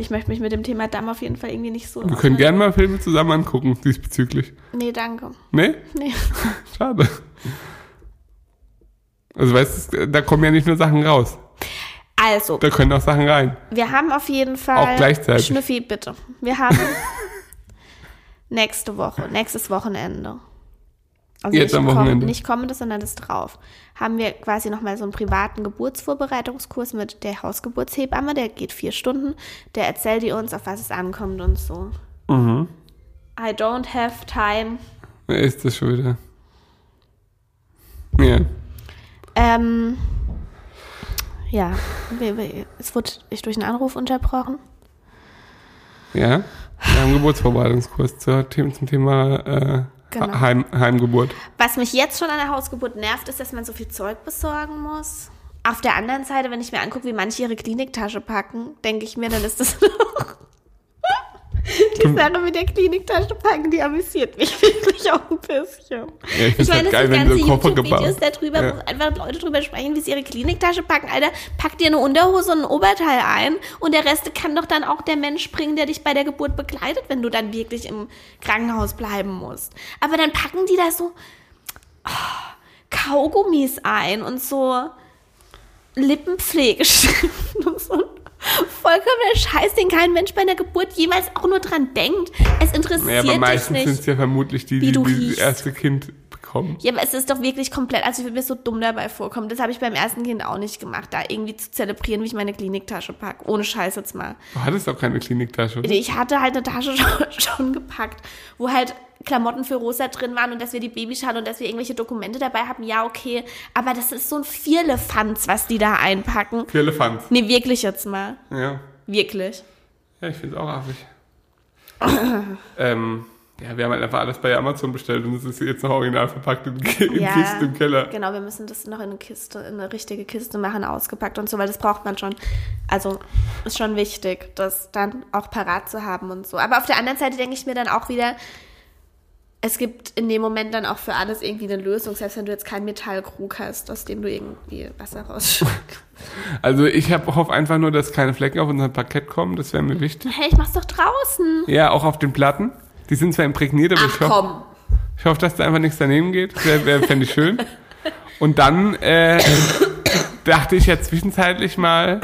[0.00, 2.08] Ich möchte mich mit dem Thema Damm auf jeden Fall irgendwie nicht so.
[2.08, 4.52] Wir können gerne mal Filme zusammen angucken, diesbezüglich.
[4.72, 5.32] Nee, danke.
[5.50, 5.74] Ne?
[5.98, 6.12] Nee.
[6.78, 7.08] Schade.
[9.34, 11.36] Also weißt du, da kommen ja nicht nur Sachen raus.
[12.20, 13.56] Also, Da können auch Sachen rein.
[13.70, 14.76] wir haben auf jeden Fall.
[14.94, 15.46] Auch gleichzeitig.
[15.46, 16.14] Schnüffi, bitte.
[16.40, 16.78] Wir haben
[18.48, 20.40] nächste Woche, nächstes Wochenende.
[21.42, 22.26] Also Jetzt nicht am komm- Wochenende.
[22.26, 23.58] Nicht kommendes, sondern das drauf.
[23.94, 28.34] Haben wir quasi nochmal so einen privaten Geburtsvorbereitungskurs mit der Hausgeburtshebamme.
[28.34, 29.34] Der geht vier Stunden.
[29.74, 31.90] Der erzählt die uns, auf was es ankommt und so.
[32.28, 32.68] Mhm.
[33.38, 34.78] I don't have time.
[35.28, 36.16] Wer ist das schon wieder?
[38.18, 38.40] Ja.
[39.36, 39.96] Ähm,
[41.50, 41.72] ja,
[42.80, 44.58] es wurde ich durch einen Anruf unterbrochen.
[46.14, 46.42] Ja.
[46.80, 48.48] Wir haben Geburtsvorbereitungskurs zum
[48.86, 50.40] Thema äh, Genau.
[50.40, 51.34] Heim, Heimgeburt.
[51.58, 54.80] Was mich jetzt schon an der Hausgeburt nervt, ist, dass man so viel Zeug besorgen
[54.80, 55.30] muss.
[55.64, 59.16] Auf der anderen Seite, wenn ich mir angucke, wie manche ihre Kliniktasche packen, denke ich
[59.16, 59.76] mir, dann ist das
[62.02, 66.06] Du Sache mit der Kliniktasche packen, die amüsiert mich wirklich auch ein bisschen.
[66.38, 68.00] Ja, ich find's halt geil, wenn so Koffer gebaut.
[68.00, 68.76] YouTube-Videos darüber, Ja.
[68.76, 71.08] wo einfach Leute drüber sprechen, wie sie ihre Kliniktasche packen.
[71.12, 74.84] Alter, pack dir eine Unterhose und ein Oberteil ein und der Rest kann doch dann
[74.84, 78.08] auch der Mensch bringen, der dich bei der Geburt begleitet, wenn du dann wirklich im
[78.40, 79.72] Krankenhaus bleiben musst.
[80.00, 81.12] Aber dann packen die da so
[82.06, 82.10] oh,
[82.90, 84.88] Kaugummis ein und so
[85.94, 88.04] Lippenpflegestiften und so.
[88.66, 92.32] Vollkommener Scheiß, den kein Mensch bei einer Geburt jemals auch nur dran denkt.
[92.60, 94.00] Es interessiert Ja, aber dich meistens sind nicht.
[94.00, 96.12] es ja vermutlich die, die du das erste Kind
[96.48, 96.76] bekommen.
[96.80, 99.48] Ja, aber es ist doch wirklich komplett, also ich würde mir so dumm dabei vorkommen.
[99.48, 102.34] Das habe ich beim ersten Kind auch nicht gemacht, da irgendwie zu zelebrieren, wie ich
[102.34, 103.48] meine Kliniktasche packe.
[103.48, 104.36] Ohne Scheiß jetzt mal.
[104.54, 105.80] Du hattest doch keine Kliniktasche.
[105.80, 105.90] oder?
[105.90, 108.26] Ich hatte halt eine Tasche schon, schon gepackt,
[108.56, 108.94] wo halt
[109.24, 112.38] Klamotten für Rosa drin waren und dass wir die Babyschale und dass wir irgendwelche Dokumente
[112.38, 112.82] dabei haben.
[112.82, 113.44] Ja, okay.
[113.74, 116.66] Aber das ist so ein Vierlefanz, was die da einpacken.
[116.68, 117.30] Für Elefant.
[117.30, 118.36] Nee, wirklich jetzt mal.
[118.50, 118.80] Ja.
[119.06, 119.62] Wirklich.
[120.20, 120.96] Ja, ich finde es auch affig.
[122.78, 123.24] ähm,
[123.60, 126.28] ja, wir haben halt einfach alles bei Amazon bestellt und es ist jetzt noch original
[126.28, 128.06] verpackt in, in Ja, Kisten im Keller.
[128.06, 131.48] Genau, wir müssen das noch in eine Kiste, in eine richtige Kiste machen, ausgepackt und
[131.48, 132.36] so, weil das braucht man schon.
[132.86, 133.18] Also
[133.64, 136.56] ist schon wichtig, das dann auch parat zu haben und so.
[136.56, 138.36] Aber auf der anderen Seite denke ich mir dann auch wieder,
[139.60, 142.52] es gibt in dem Moment dann auch für alles irgendwie eine Lösung, selbst wenn du
[142.52, 145.76] jetzt keinen Metallkrug hast, aus dem du irgendwie Wasser rausschüttest.
[146.62, 149.54] Also ich hoffe einfach nur, dass keine Flecken auf unser Parkett kommen.
[149.54, 150.32] Das wäre mir wichtig.
[150.36, 151.62] hey, ich mach's doch draußen.
[151.68, 152.72] Ja, auch auf den Platten.
[153.10, 154.62] Die sind zwar imprägniert, aber Ach ich hoffe,
[155.18, 156.54] ich hoffe, dass da einfach nichts daneben geht.
[156.56, 157.58] Das wär, fände ich schön.
[158.38, 159.42] Und dann äh,
[160.44, 162.20] dachte ich ja zwischenzeitlich mal,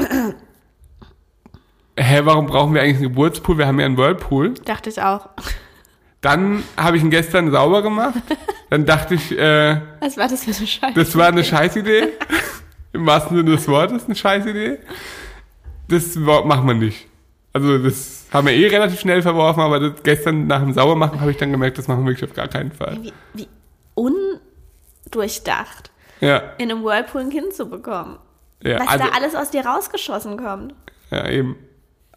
[1.97, 3.57] hä, warum brauchen wir eigentlich einen Geburtspool?
[3.57, 4.53] Wir haben ja einen Whirlpool.
[4.65, 5.29] Dachte ich auch.
[6.21, 8.15] Dann habe ich ihn gestern sauber gemacht.
[8.69, 10.93] Dann dachte ich, äh, Was war das für eine Scheiße?
[10.95, 12.07] das war eine Scheißidee.
[12.93, 14.79] Im wahrsten Sinne des Wortes eine Scheißidee.
[15.87, 17.07] Das machen wir nicht.
[17.55, 21.31] Also das haben wir eh relativ schnell verworfen, aber das, gestern nach dem Saubermachen habe
[21.31, 22.97] ich dann gemerkt, das machen wir wirklich auf gar keinen Fall.
[23.01, 23.47] Wie, wie
[25.05, 25.89] undurchdacht,
[26.19, 28.17] Ja, in einem Whirlpool ein Kind zu bekommen.
[28.61, 30.73] ja, Was also, da alles aus dir rausgeschossen kommt.
[31.11, 31.55] ja eben.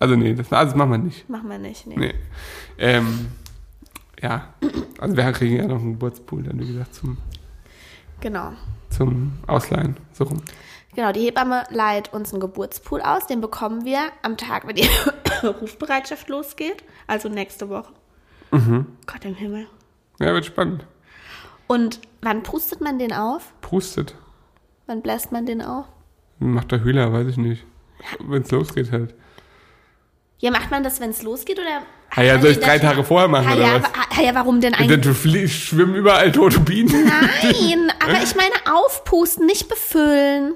[0.00, 1.28] Also nee, das, also das machen wir nicht.
[1.28, 1.86] Machen wir nicht.
[1.86, 1.96] Nee.
[1.96, 2.14] Nee.
[2.78, 3.28] Ähm,
[4.20, 4.54] ja,
[4.98, 7.16] also wir kriegen ja noch einen Geburtspool dann, wie gesagt, zum,
[8.20, 8.52] Genau.
[8.90, 9.96] zum Ausleihen.
[10.12, 10.42] So rum.
[10.98, 13.28] Genau, die Hebamme leiht uns einen Geburtspool aus.
[13.28, 14.88] Den bekommen wir am Tag, wenn die
[15.44, 16.82] Rufbereitschaft losgeht.
[17.06, 17.92] Also nächste Woche.
[18.50, 18.84] Mhm.
[19.06, 19.68] Gott im Himmel.
[20.18, 20.84] Ja, wird spannend.
[21.68, 23.52] Und wann pustet man den auf?
[23.60, 24.16] Prustet.
[24.88, 25.86] Wann bläst man den auf?
[26.40, 27.64] Macht der Hühler, weiß ich nicht.
[28.18, 29.14] Wenn es losgeht halt.
[30.38, 31.60] Ja, macht man das, wenn es losgeht?
[31.60, 31.82] Oder
[32.16, 33.82] Ah ja, soll ich drei Tage vorher machen ah, oder ja, was?
[33.84, 35.16] wa- ah, ja, warum denn eigentlich?
[35.16, 37.04] flie- schwimmen überall tote Bienen.
[37.06, 40.54] Nein, aber ich meine aufpusten, nicht befüllen.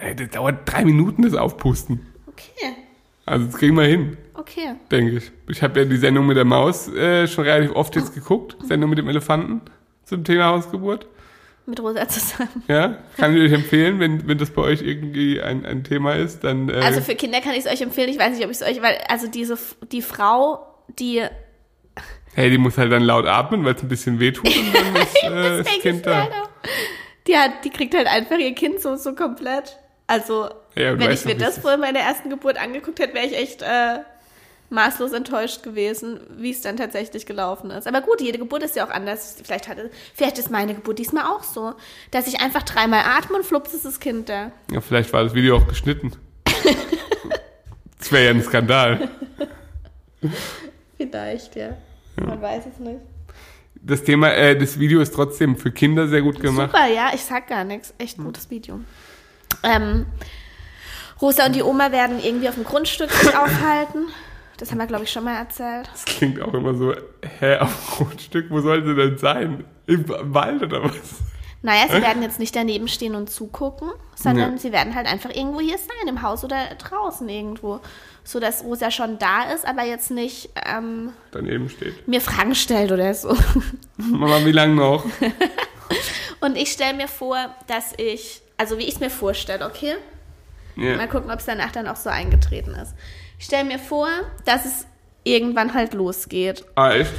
[0.00, 2.06] Ey, das dauert drei Minuten, das Aufpusten.
[2.26, 2.74] Okay,
[3.26, 4.74] Also das kriegen wir hin, okay.
[4.90, 5.30] denke ich.
[5.48, 8.56] Ich habe ja die Sendung mit der Maus äh, schon relativ oft jetzt geguckt.
[8.66, 9.60] Sendung mit dem Elefanten
[10.04, 11.06] zum Thema Hausgeburt.
[11.66, 12.64] Mit Rosa zusammen.
[12.68, 16.42] Ja, kann ich euch empfehlen, wenn, wenn das bei euch irgendwie ein, ein Thema ist,
[16.42, 18.08] dann äh, Also für Kinder kann ich es euch empfehlen.
[18.08, 19.58] Ich weiß nicht, ob ich es euch, weil also diese
[19.92, 20.66] die Frau,
[20.98, 21.22] die
[22.34, 25.22] hey, die muss halt dann laut atmen, weil es ein bisschen wehtut und dann ist
[25.22, 26.28] äh, das Kind ich da.
[27.26, 29.78] Die hat, die kriegt halt einfach ihr Kind so so komplett.
[30.10, 33.62] Also Ja, wenn ich mir das vor meiner ersten Geburt angeguckt hätte, wäre ich echt
[33.62, 34.00] äh,
[34.68, 37.86] maßlos enttäuscht gewesen, wie es dann tatsächlich gelaufen ist.
[37.86, 39.36] Aber gut, jede Geburt ist ja auch anders.
[39.40, 41.74] Vielleicht hatte, vielleicht ist meine Geburt diesmal auch so,
[42.10, 44.50] dass ich einfach dreimal atme und flups ist das Kind da.
[44.72, 46.10] Ja, vielleicht war das Video auch geschnitten.
[47.98, 49.10] das wäre ja ein Skandal.
[50.96, 51.76] Vielleicht, ja.
[52.16, 52.98] Man weiß es nicht.
[53.76, 56.72] Das Thema, äh, das Video ist trotzdem für Kinder sehr gut gemacht.
[56.72, 57.94] Super, ja, ich sag gar nichts.
[57.96, 58.80] Echt gutes Video.
[59.62, 60.06] Ähm,
[61.20, 64.06] Rosa und die Oma werden irgendwie auf dem Grundstück sich aufhalten.
[64.56, 65.88] Das haben wir, glaube ich, schon mal erzählt.
[65.92, 66.94] Das klingt auch immer so,
[67.40, 69.64] hä, auf dem Grundstück, wo soll sie denn sein?
[69.86, 70.94] Im Wald oder was?
[71.62, 74.58] Naja, sie werden jetzt nicht daneben stehen und zugucken, sondern Ja.
[74.58, 77.80] sie werden halt einfach irgendwo hier sein, im Haus oder draußen irgendwo.
[78.24, 82.06] So dass Rosa schon da ist, aber jetzt nicht ähm, Daneben steht.
[82.08, 83.36] mir Fragen stellt oder so.
[83.98, 85.04] Mama, wie lange noch?
[86.40, 87.36] Und ich stelle mir vor,
[87.66, 89.94] dass ich, also wie ich es mir vorstelle, okay?
[90.76, 91.06] Mal Ja.
[91.06, 92.94] gucken, ob es danach dann auch so eingetreten ist.
[93.38, 94.08] Ich stelle mir vor,
[94.44, 94.86] dass es
[95.24, 96.64] irgendwann halt losgeht.
[96.74, 97.12] Ah, echt?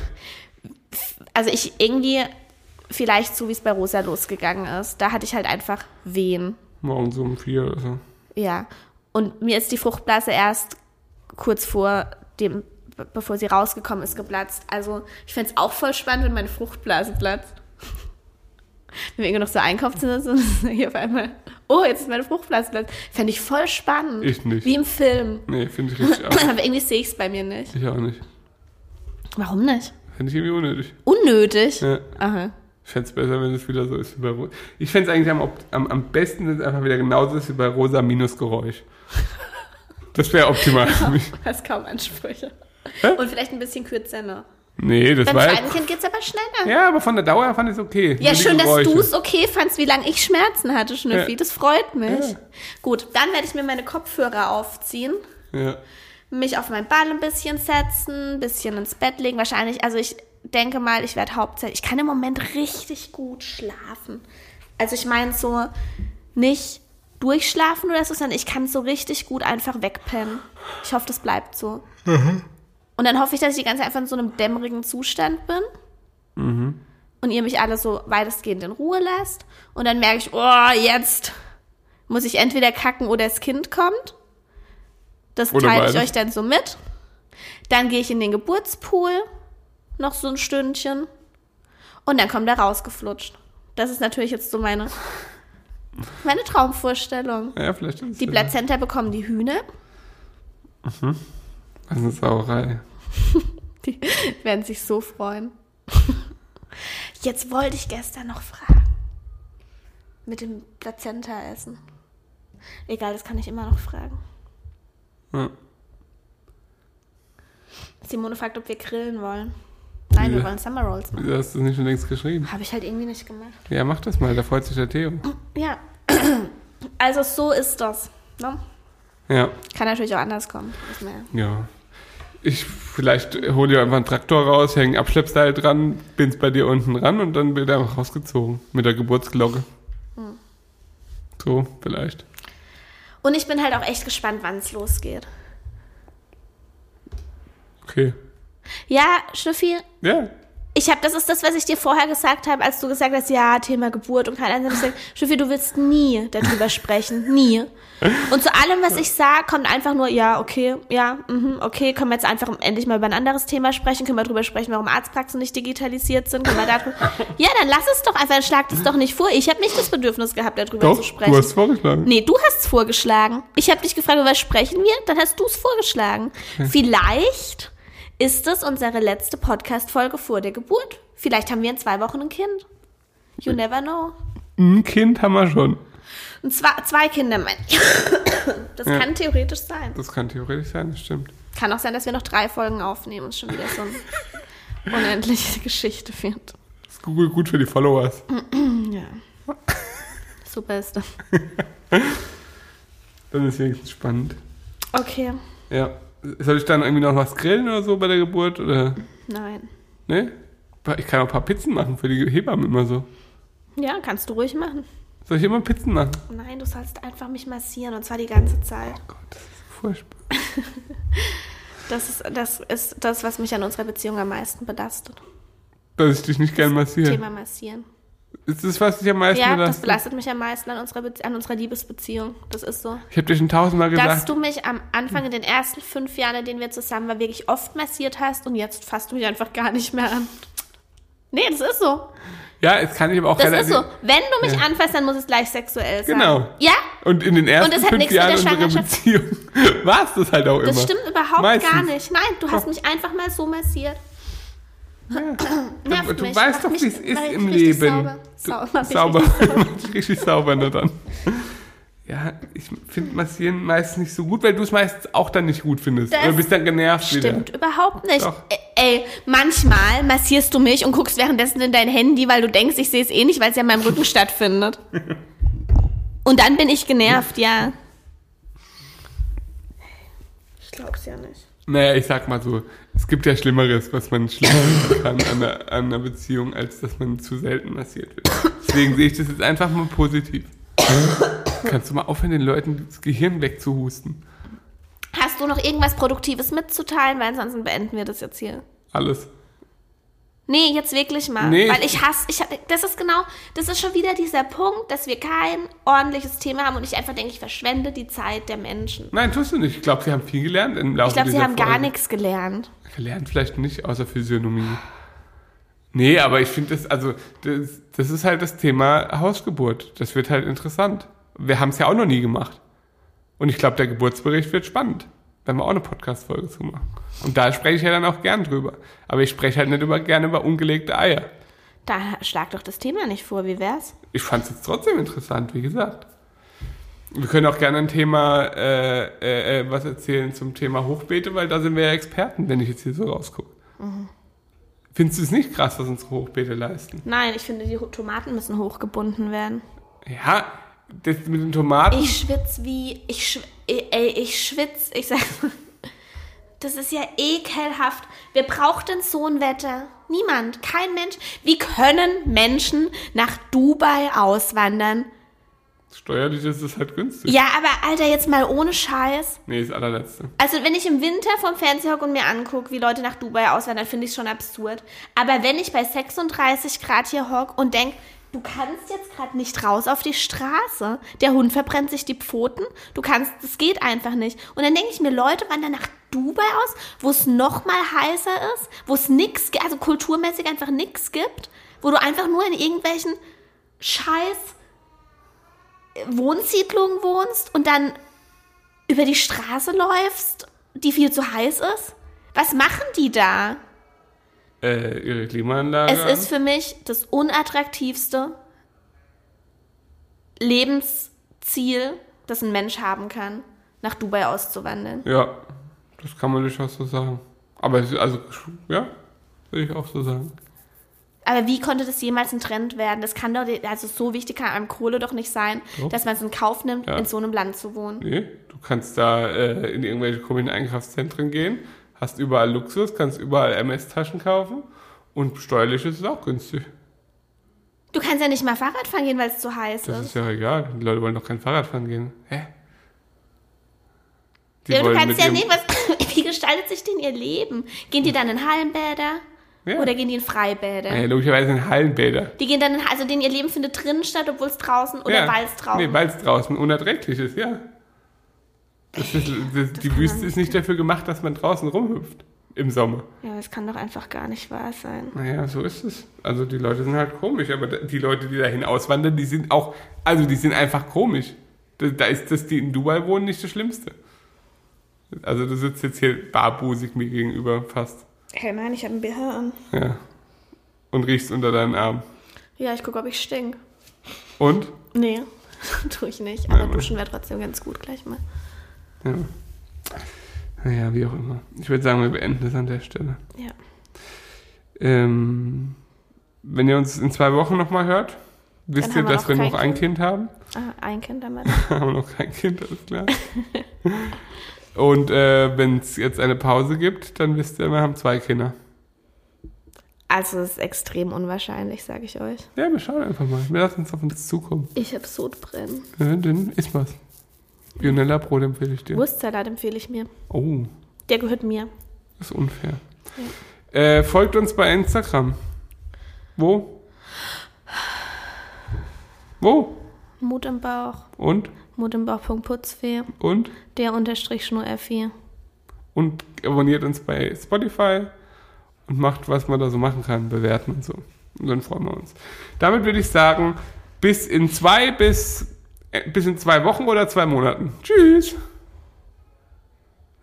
[1.33, 2.23] Also ich irgendwie,
[2.89, 6.55] vielleicht so wie es bei Rosa losgegangen ist, da hatte ich halt einfach Wehen.
[6.81, 7.99] Morgen so um vier oder so.
[8.35, 8.67] Ja.
[9.11, 10.77] Und mir ist die Fruchtblase erst
[11.35, 12.05] kurz vor
[12.39, 12.63] dem,
[12.97, 14.63] be- bevor sie rausgekommen ist, geplatzt.
[14.69, 17.53] Also ich fände es auch voll spannend, wenn meine Fruchtblase platzt.
[19.15, 21.29] Wenn wir irgendwie noch so einkaufen sind und hier auf einmal,
[21.67, 22.93] oh, jetzt ist meine Fruchtblase platzt.
[23.11, 24.23] Fände ich voll spannend.
[24.23, 24.65] Ich nicht.
[24.65, 25.39] Wie im Film.
[25.47, 26.49] Nee, finde ich richtig auch.
[26.49, 27.75] Aber irgendwie sehe ich es bei mir nicht.
[27.75, 28.19] Ich auch nicht.
[29.37, 29.93] Warum nicht?
[30.17, 30.93] Finde ich irgendwie unnötig.
[31.05, 31.81] Unnötig.
[31.81, 31.99] Ja.
[32.19, 32.51] Aha.
[32.83, 34.51] Ich fände es besser, wenn es wieder so ist wie bei Rosa.
[34.79, 37.53] Ich fände es eigentlich am, am, am besten, wenn es einfach wieder genauso ist wie
[37.53, 38.83] bei Rosa minus Geräusch.
[40.13, 41.31] Das wäre optimal für mich.
[41.31, 42.51] Du hast kaum Ansprüche.
[43.01, 43.11] Hä?
[43.17, 44.43] Und vielleicht ein bisschen kürzer noch.
[44.77, 46.67] Nee, das Beim war zweiten Kind geht's aber schneller.
[46.67, 48.17] Ja, aber von der Dauer fand ich es okay.
[48.19, 51.31] Ja, schön, dass du es okay fandst, wie lange ich Schmerzen hatte, Schnüffi.
[51.31, 51.37] Ja.
[51.37, 52.31] Das freut mich.
[52.31, 52.39] Ja.
[52.81, 55.13] Gut, dann werde ich mir meine Kopfhörer aufziehen,
[55.51, 55.77] Ja.
[56.31, 59.37] mich auf meinen Ball ein bisschen setzen, ein bisschen ins Bett legen.
[59.37, 64.21] Wahrscheinlich, also ich denke mal, ich werde hauptsächlich, ich kann im Moment richtig gut schlafen.
[64.79, 65.65] Also ich meine so
[66.33, 66.81] nicht
[67.19, 70.39] durchschlafen oder so, sondern ich kann so richtig gut einfach wegpennen.
[70.83, 71.83] Ich hoffe, das bleibt so.
[73.01, 75.39] Und dann hoffe ich, dass ich die ganze Zeit einfach in so einem dämmerigen Zustand
[75.47, 76.75] bin.
[77.21, 79.43] Und ihr mich alle so weitestgehend in Ruhe lasst.
[79.73, 81.31] Und dann merke ich, oh, jetzt
[82.07, 84.15] muss ich entweder kacken oder das Kind kommt.
[85.33, 86.03] Das Oder teile ich beides.
[86.03, 86.77] euch dann so mit.
[87.69, 89.11] Dann gehe ich in den Geburtspool,
[89.97, 91.07] noch so ein Stündchen.
[92.05, 93.33] Und dann kommt er rausgeflutscht.
[93.75, 94.87] Das ist natürlich jetzt so meine,
[96.23, 97.53] meine Traumvorstellung.
[97.57, 99.61] ja, vielleicht ist Die ja- Plazenta bekommen die Hühner.
[100.83, 101.01] Was
[101.89, 102.79] eine Sauerei.
[103.85, 103.99] Die
[104.43, 105.51] werden sich so freuen.
[107.21, 108.83] Jetzt wollte ich gestern noch fragen.
[110.25, 111.77] Mit dem Plazenta-Essen.
[112.87, 114.19] Egal, das kann ich immer noch fragen.
[115.33, 115.49] Ja.
[118.07, 119.53] Simone fragt, ob wir grillen wollen.
[120.13, 120.43] Nein, wir Ja.
[120.45, 121.25] wollen Summer Rolls machen.
[121.25, 122.51] Wieso hast du das nicht schon längst geschrieben?
[122.51, 123.53] Habe ich halt irgendwie nicht gemacht.
[123.69, 125.13] Ja, mach das mal, da freut sich der Theo.
[125.55, 125.77] Ja.
[126.97, 128.09] Also so ist das.
[128.39, 128.57] Ne?
[129.29, 130.73] Ja, Kann natürlich auch anders kommen.
[130.99, 131.67] Wir ja.
[132.43, 136.65] Ich, vielleicht hole dir einfach einen Traktor raus, hänge einen Abschleppseil dran, bin's bei dir
[136.67, 138.59] unten ran und dann wird er einfach rausgezogen.
[138.71, 139.63] Mit der Geburtsglocke.
[140.15, 140.37] Hm.
[141.43, 142.25] So, vielleicht.
[143.21, 145.27] Und ich bin halt auch echt gespannt, wann es losgeht.
[147.83, 148.13] Okay.
[148.87, 150.29] Ja, Schnüffi, Ja,
[150.73, 153.29] Ich habe, das ist das, was ich dir vorher gesagt habe, als du gesagt hast,
[153.29, 154.79] ja, Thema Geburt und kein anderes.
[155.13, 157.65] Schiffi, du willst nie darüber sprechen, nie.
[158.31, 162.09] Und zu allem, was ich sage, kommt einfach nur, ja, okay, ja, mhm, okay, können
[162.09, 164.87] wir jetzt einfach endlich mal über ein anderes Thema sprechen, können wir darüber sprechen, warum
[164.87, 166.95] Arztpraxen nicht digitalisiert sind, können wir darüber,
[167.37, 169.27] ja, dann lass es doch einfach, dann schlag das doch nicht vor.
[169.31, 171.31] Ich habe nicht das Bedürfnis gehabt, darüber doch, zu sprechen.
[171.31, 172.03] du hast vorgeschlagen.
[172.05, 173.43] Nee, du hast es vorgeschlagen.
[173.55, 174.93] Ich habe dich gefragt, über was sprechen wir?
[175.05, 176.31] Dann hast du es vorgeschlagen.
[176.69, 177.70] Vielleicht
[178.21, 180.99] ist es unsere letzte Podcast-Folge vor der Geburt.
[181.15, 182.65] Vielleicht haben wir in zwei Wochen ein Kind.
[183.39, 184.11] You never know.
[184.57, 185.77] Ein Kind haben wir schon.
[186.43, 187.79] Und zwei, zwei Kinder, mein ich.
[188.75, 188.97] Das Ja.
[188.99, 189.91] kann theoretisch sein.
[189.95, 191.29] Das kann theoretisch sein, das stimmt.
[191.59, 195.59] Kann auch sein, dass wir noch drei Folgen aufnehmen und schon wieder so eine unendliche
[195.59, 196.53] Geschichte wird.
[196.85, 198.23] Das ist gut, gut für die Followers.
[198.91, 199.03] Ja.
[200.47, 201.05] Super ist das.
[203.31, 204.35] Dann ist wenigstens spannend.
[204.91, 205.33] Okay.
[205.69, 205.91] Ja.
[206.39, 208.59] Soll ich dann irgendwie noch was grillen oder so bei der Geburt?
[208.59, 208.95] Oder?
[209.27, 209.67] Nein.
[210.07, 210.31] Ne?
[210.97, 213.03] Ich kann auch ein paar Pizzen machen für die Hebammen immer so.
[213.75, 214.83] Ja, kannst du ruhig machen.
[215.25, 216.11] Soll ich immer Pizzen machen?
[216.29, 218.95] Nein, du sollst einfach mich massieren und zwar die ganze Zeit.
[219.07, 220.19] Gott, das ist furchtbar.
[221.91, 225.21] Das ist, das ist das, was mich an unserer Beziehung am meisten belastet.
[225.97, 227.11] Dass ich dich nicht gern massiere.
[227.11, 227.83] Thema massieren.
[228.47, 229.81] Ist das, was dich am meisten Ja, das belastet?
[229.81, 232.35] belastet mich am meisten an unserer, Be an unserer Liebesbeziehung.
[232.51, 232.97] Das ist so.
[233.09, 234.29] Ich habe dir schon tausendmal Dass gesagt.
[234.29, 237.47] du mich am Anfang in den ersten fünf Jahren, in denen wir zusammen waren, wirklich
[237.49, 240.27] oft massiert hast und jetzt fasst du mich einfach gar nicht mehr an.
[241.31, 242.07] Nee, das ist so.
[242.61, 243.83] Ja, es kann ich aber auch Das ist so.
[244.01, 244.65] Wenn du mich Ja.
[244.65, 246.17] anfasst, dann muss es gleich sexuell sein.
[246.19, 246.47] Genau.
[246.59, 246.73] Ja?
[247.05, 249.23] Und in den ersten das hat fünf Jahren unserer Beziehung
[249.83, 250.67] war es das halt auch immer.
[250.67, 251.71] Das stimmt überhaupt Meistens.
[251.71, 252.11] gar nicht.
[252.11, 253.97] Nein, du hast mich einfach mal so massiert.
[255.09, 258.09] Nervt Du, du weißt doch, wie es ist im Leben.
[258.35, 258.81] Sauber.
[258.81, 259.21] Du- sauber.
[259.93, 260.51] richtig sauber.
[260.53, 260.91] Richtig nur dann.
[262.07, 265.61] Ja, ich finde Massieren meistens nicht so gut, weil du es meistens auch dann nicht
[265.61, 266.11] gut findest.
[266.13, 267.57] Das Oder bist dann genervt Stimmt wieder.
[267.57, 268.25] überhaupt nicht.
[268.25, 268.35] Doch.
[268.75, 272.89] Ey, manchmal massierst du mich und guckst währenddessen in dein Handy, weil du denkst, ich
[272.89, 274.79] sehe es eh nicht, weil es ja in meinem Rücken stattfindet.
[276.23, 277.71] Und dann bin ich genervt, ja.
[280.61, 281.47] Ich glaub's ja nicht.
[281.65, 282.61] Naja, ich sag mal so,
[283.01, 286.81] es gibt ja Schlimmeres, was man schlimm finden kann an einer, an einer Beziehung, als
[286.81, 288.29] dass man zu selten massiert wird.
[288.67, 290.45] Deswegen sehe ich das jetzt einfach mal positiv.
[291.65, 294.21] Kannst du mal aufhören, den Leuten das Gehirn wegzuhusten?
[295.19, 297.19] Hast du noch irgendwas Produktives mitzuteilen?
[297.19, 298.61] Weil ansonsten beenden wir das jetzt hier.
[298.91, 299.27] Alles.
[300.51, 301.49] Nee, jetzt wirklich mal.
[301.49, 301.69] Nee.
[301.69, 303.23] Weil ich hasse, ich, das ist genau,
[303.53, 307.15] das ist schon wieder dieser Punkt, dass wir kein ordentliches Thema haben und ich einfach
[307.15, 309.07] denke, ich verschwende die Zeit der Menschen.
[309.13, 309.77] Nein, tust du nicht.
[309.77, 311.81] Ich glaube, sie haben viel gelernt im Laufe Ich glaube, sie haben gar Folge.
[311.83, 312.69] nichts gelernt.
[312.97, 314.77] Gelernt vielleicht nicht, außer Physiognomie.
[315.93, 319.99] Nee, aber ich finde das, also, das, das ist halt das Thema Hausgeburt.
[320.01, 321.07] Das wird halt interessant.
[321.37, 322.59] Wir haben es ja auch noch nie gemacht.
[323.37, 325.07] Und ich glaube, der Geburtsbericht wird spannend.
[325.45, 326.87] Werden wir auch eine Podcast-Folge zu machen.
[327.23, 328.73] Und da spreche ich ja dann auch gern drüber.
[329.07, 331.23] Aber ich spreche halt nicht über, gerne über ungelegte Eier.
[331.85, 333.95] Da schlag doch das Thema nicht vor, wie wär's?
[334.11, 336.05] Ich fand es jetzt trotzdem interessant, wie gesagt.
[337.13, 341.47] Wir können auch gerne ein Thema, äh, äh, äh, was erzählen zum Thema Hochbeete, weil
[341.47, 343.49] da sind wir ja Experten, wenn ich jetzt hier so rausgucke.
[344.93, 347.01] Findest du es nicht krass, was unsere Hochbeete leisten?
[347.03, 349.61] Nein, ich finde, die Tomaten müssen hochgebunden werden.
[350.07, 350.45] Ja,
[351.03, 352.01] das mit den Tomaten.
[352.01, 353.01] Ich schwitz wie.
[353.07, 354.91] Ich, schw ey, ich schwitz.
[354.93, 355.19] Ich sag.
[356.59, 358.03] Das ist ja ekelhaft.
[358.33, 359.87] Wer braucht denn so ein Wetter?
[360.09, 360.61] Niemand.
[360.61, 361.17] Kein Mensch.
[361.43, 365.05] Wie können Menschen nach Dubai auswandern?
[365.93, 367.31] Steuerlich ist es halt günstig.
[367.31, 369.39] Ja, aber Alter, jetzt mal ohne Scheiß.
[369.45, 370.29] Nee, das allerletzte.
[370.37, 373.51] Also wenn ich im Winter vom Fernseher hocke und mir angucke, wie Leute nach Dubai
[373.51, 374.83] auswandern, finde ich schon absurd.
[375.15, 377.97] Aber wenn ich bei 36 Grad hier hocke und denke,
[378.31, 382.63] du kannst jetzt gerade nicht raus auf die Straße, der Hund verbrennt sich die Pfoten,
[382.93, 384.39] du kannst, das geht einfach nicht.
[384.55, 388.35] Und dann denke ich mir, Leute wandern nach Dubai aus, wo es noch mal heißer
[388.55, 391.49] ist, wo es nix, also kulturmäßig einfach nix gibt,
[391.81, 393.13] wo du einfach nur in irgendwelchen
[393.79, 394.55] Scheiß
[396.07, 397.93] Wohnsiedlungen wohnst und dann
[398.87, 401.95] über die Straße läufst, die viel zu heiß ist?
[402.33, 403.57] Was machen die da?
[404.63, 405.91] Äh, ihre Klimaanlage.
[405.93, 408.31] Es ist für mich das unattraktivste
[410.39, 411.93] Lebensziel,
[412.27, 413.41] das ein Mensch haben kann,
[413.81, 415.01] nach Dubai auszuwandern.
[415.05, 415.35] Ja,
[416.01, 417.19] das kann man durchaus so sagen.
[417.55, 418.19] Aber es ist also,
[418.67, 418.87] ja,
[419.51, 420.31] würde ich auch so sagen.
[421.25, 423.01] Aber wie konnte das jemals ein Trend werden?
[423.01, 425.89] Das kann doch, also so wichtig kann einem Kohle doch nicht sein, Doch.
[425.89, 426.97] dass man es in Kauf nimmt, Ja.
[426.97, 427.99] in so einem Land zu wohnen.
[427.99, 431.59] Nee, du kannst da äh, in irgendwelche komischen Einkaufszentren gehen,
[432.01, 434.63] hast überall Luxus, kannst überall MS-Taschen kaufen
[435.13, 436.63] und steuerlich ist es auch günstig.
[437.93, 440.05] Du kannst ja nicht mal Fahrrad fahren gehen, weil es zu heiß Das ist.
[440.07, 440.69] ist ja egal.
[440.79, 442.11] Die Leute wollen doch kein Fahrrad fahren gehen.
[442.29, 442.47] Hä?
[444.67, 445.59] Die Ja, du kannst ja nicht, was,
[446.15, 447.65] wie gestaltet sich denn ihr Leben?
[447.89, 449.19] Gehen die dann in Hallenbäder?
[449.65, 449.79] Ja.
[449.79, 450.95] Oder gehen die in Freibäder?
[450.95, 452.31] Ja, logischerweise in Hallenbäder.
[452.39, 455.25] Die gehen dann, in, also denen ihr Leben findet drinnen statt, obwohl es draußen oder
[455.25, 455.27] ja.
[455.27, 455.85] weil es draußen.
[455.85, 457.59] Nee, weil es draußen unerträglich ist, ja.
[458.93, 462.25] Das ist, das, die kann Wüste ist nicht dafür gemacht, dass man draußen rumhüpft.
[462.53, 463.03] Im Sommer.
[463.23, 465.07] ja, das kann doch einfach gar nicht wahr sein.
[465.15, 466.05] Naja, so ist es.
[466.21, 469.73] Also die Leute sind halt komisch, aber die Leute, die dahin auswandern, die sind auch,
[470.03, 471.33] also die sind einfach komisch.
[471.77, 473.93] Da, ist das, die in Dubai wohnen, nicht das Schlimmste.
[475.21, 478.05] Also du sitzt jetzt hier barbusig mir gegenüber fast.
[478.33, 479.51] Hey Mann, ich habe einen BH an.
[479.71, 479.97] Ja.
[480.91, 482.03] Und riechst unter deinen Arm.
[482.57, 483.55] Ja, ich gucke, ob ich stink.
[484.39, 484.67] Und?
[484.93, 485.21] Nee,
[485.89, 486.49] tue ich nicht.
[486.49, 486.71] Aber Mann.
[486.73, 488.17] duschen wäre trotzdem ganz gut gleich mal.
[489.03, 489.13] Ja.
[490.63, 491.39] Naja, wie auch immer.
[491.59, 493.17] Ich würde sagen, wir beenden das an der Stelle.
[493.37, 493.51] Ja.
[494.79, 495.75] Ähm,
[496.43, 498.17] wenn ihr uns in zwei Wochen nochmal hört,
[498.67, 499.97] wisst ihr, dass wir noch ein Kind.
[499.97, 500.29] Kind haben.
[500.55, 501.45] Ah, ein Kind damit.
[501.69, 503.05] haben wir noch kein Kind, alles klar.
[504.75, 508.53] Und äh, wenn es jetzt eine Pause gibt, dann wisst ihr, wir haben zwei Kinder.
[510.07, 512.41] Also es ist extrem unwahrscheinlich, sage ich euch.
[512.57, 513.41] Ja, wir schauen einfach mal.
[513.49, 514.67] Wir lassen uns auf uns zukommen.
[514.75, 515.83] Ich habe Sodbrennen.
[515.99, 516.93] Ja, dann isst was.
[517.75, 518.97] Bionella Brot empfehle ich dir.
[518.97, 520.05] Wurstsalat empfehle ich mir.
[520.29, 520.63] Oh,
[521.09, 521.67] Der gehört mir.
[522.19, 522.73] das ist unfair.
[523.71, 525.33] Äh, folgt uns bei Instagram.
[526.37, 526.81] Wo?
[529.39, 529.77] Wo?
[530.19, 531.05] Mut im Bauch.
[531.17, 531.49] Und?
[531.75, 533.01] Mut im Bauch.putzfee.
[533.19, 533.49] Und?
[533.77, 535.09] Der Unterstrich Schnur R4.
[535.93, 538.05] Und abonniert uns bei Spotify
[538.87, 540.93] und macht, was man da so machen kann, bewerten und so.
[541.39, 542.13] Und dann freuen wir uns.
[542.59, 543.55] Damit würde ich sagen,
[543.99, 545.50] bis in zwei bis,
[546.13, 547.73] bis in zwei Wochen oder zwei Monaten.
[547.83, 548.35] Tschüss.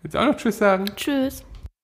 [0.01, 0.85] Willst du auch noch Tschüss sagen?
[0.95, 1.43] Tschüss.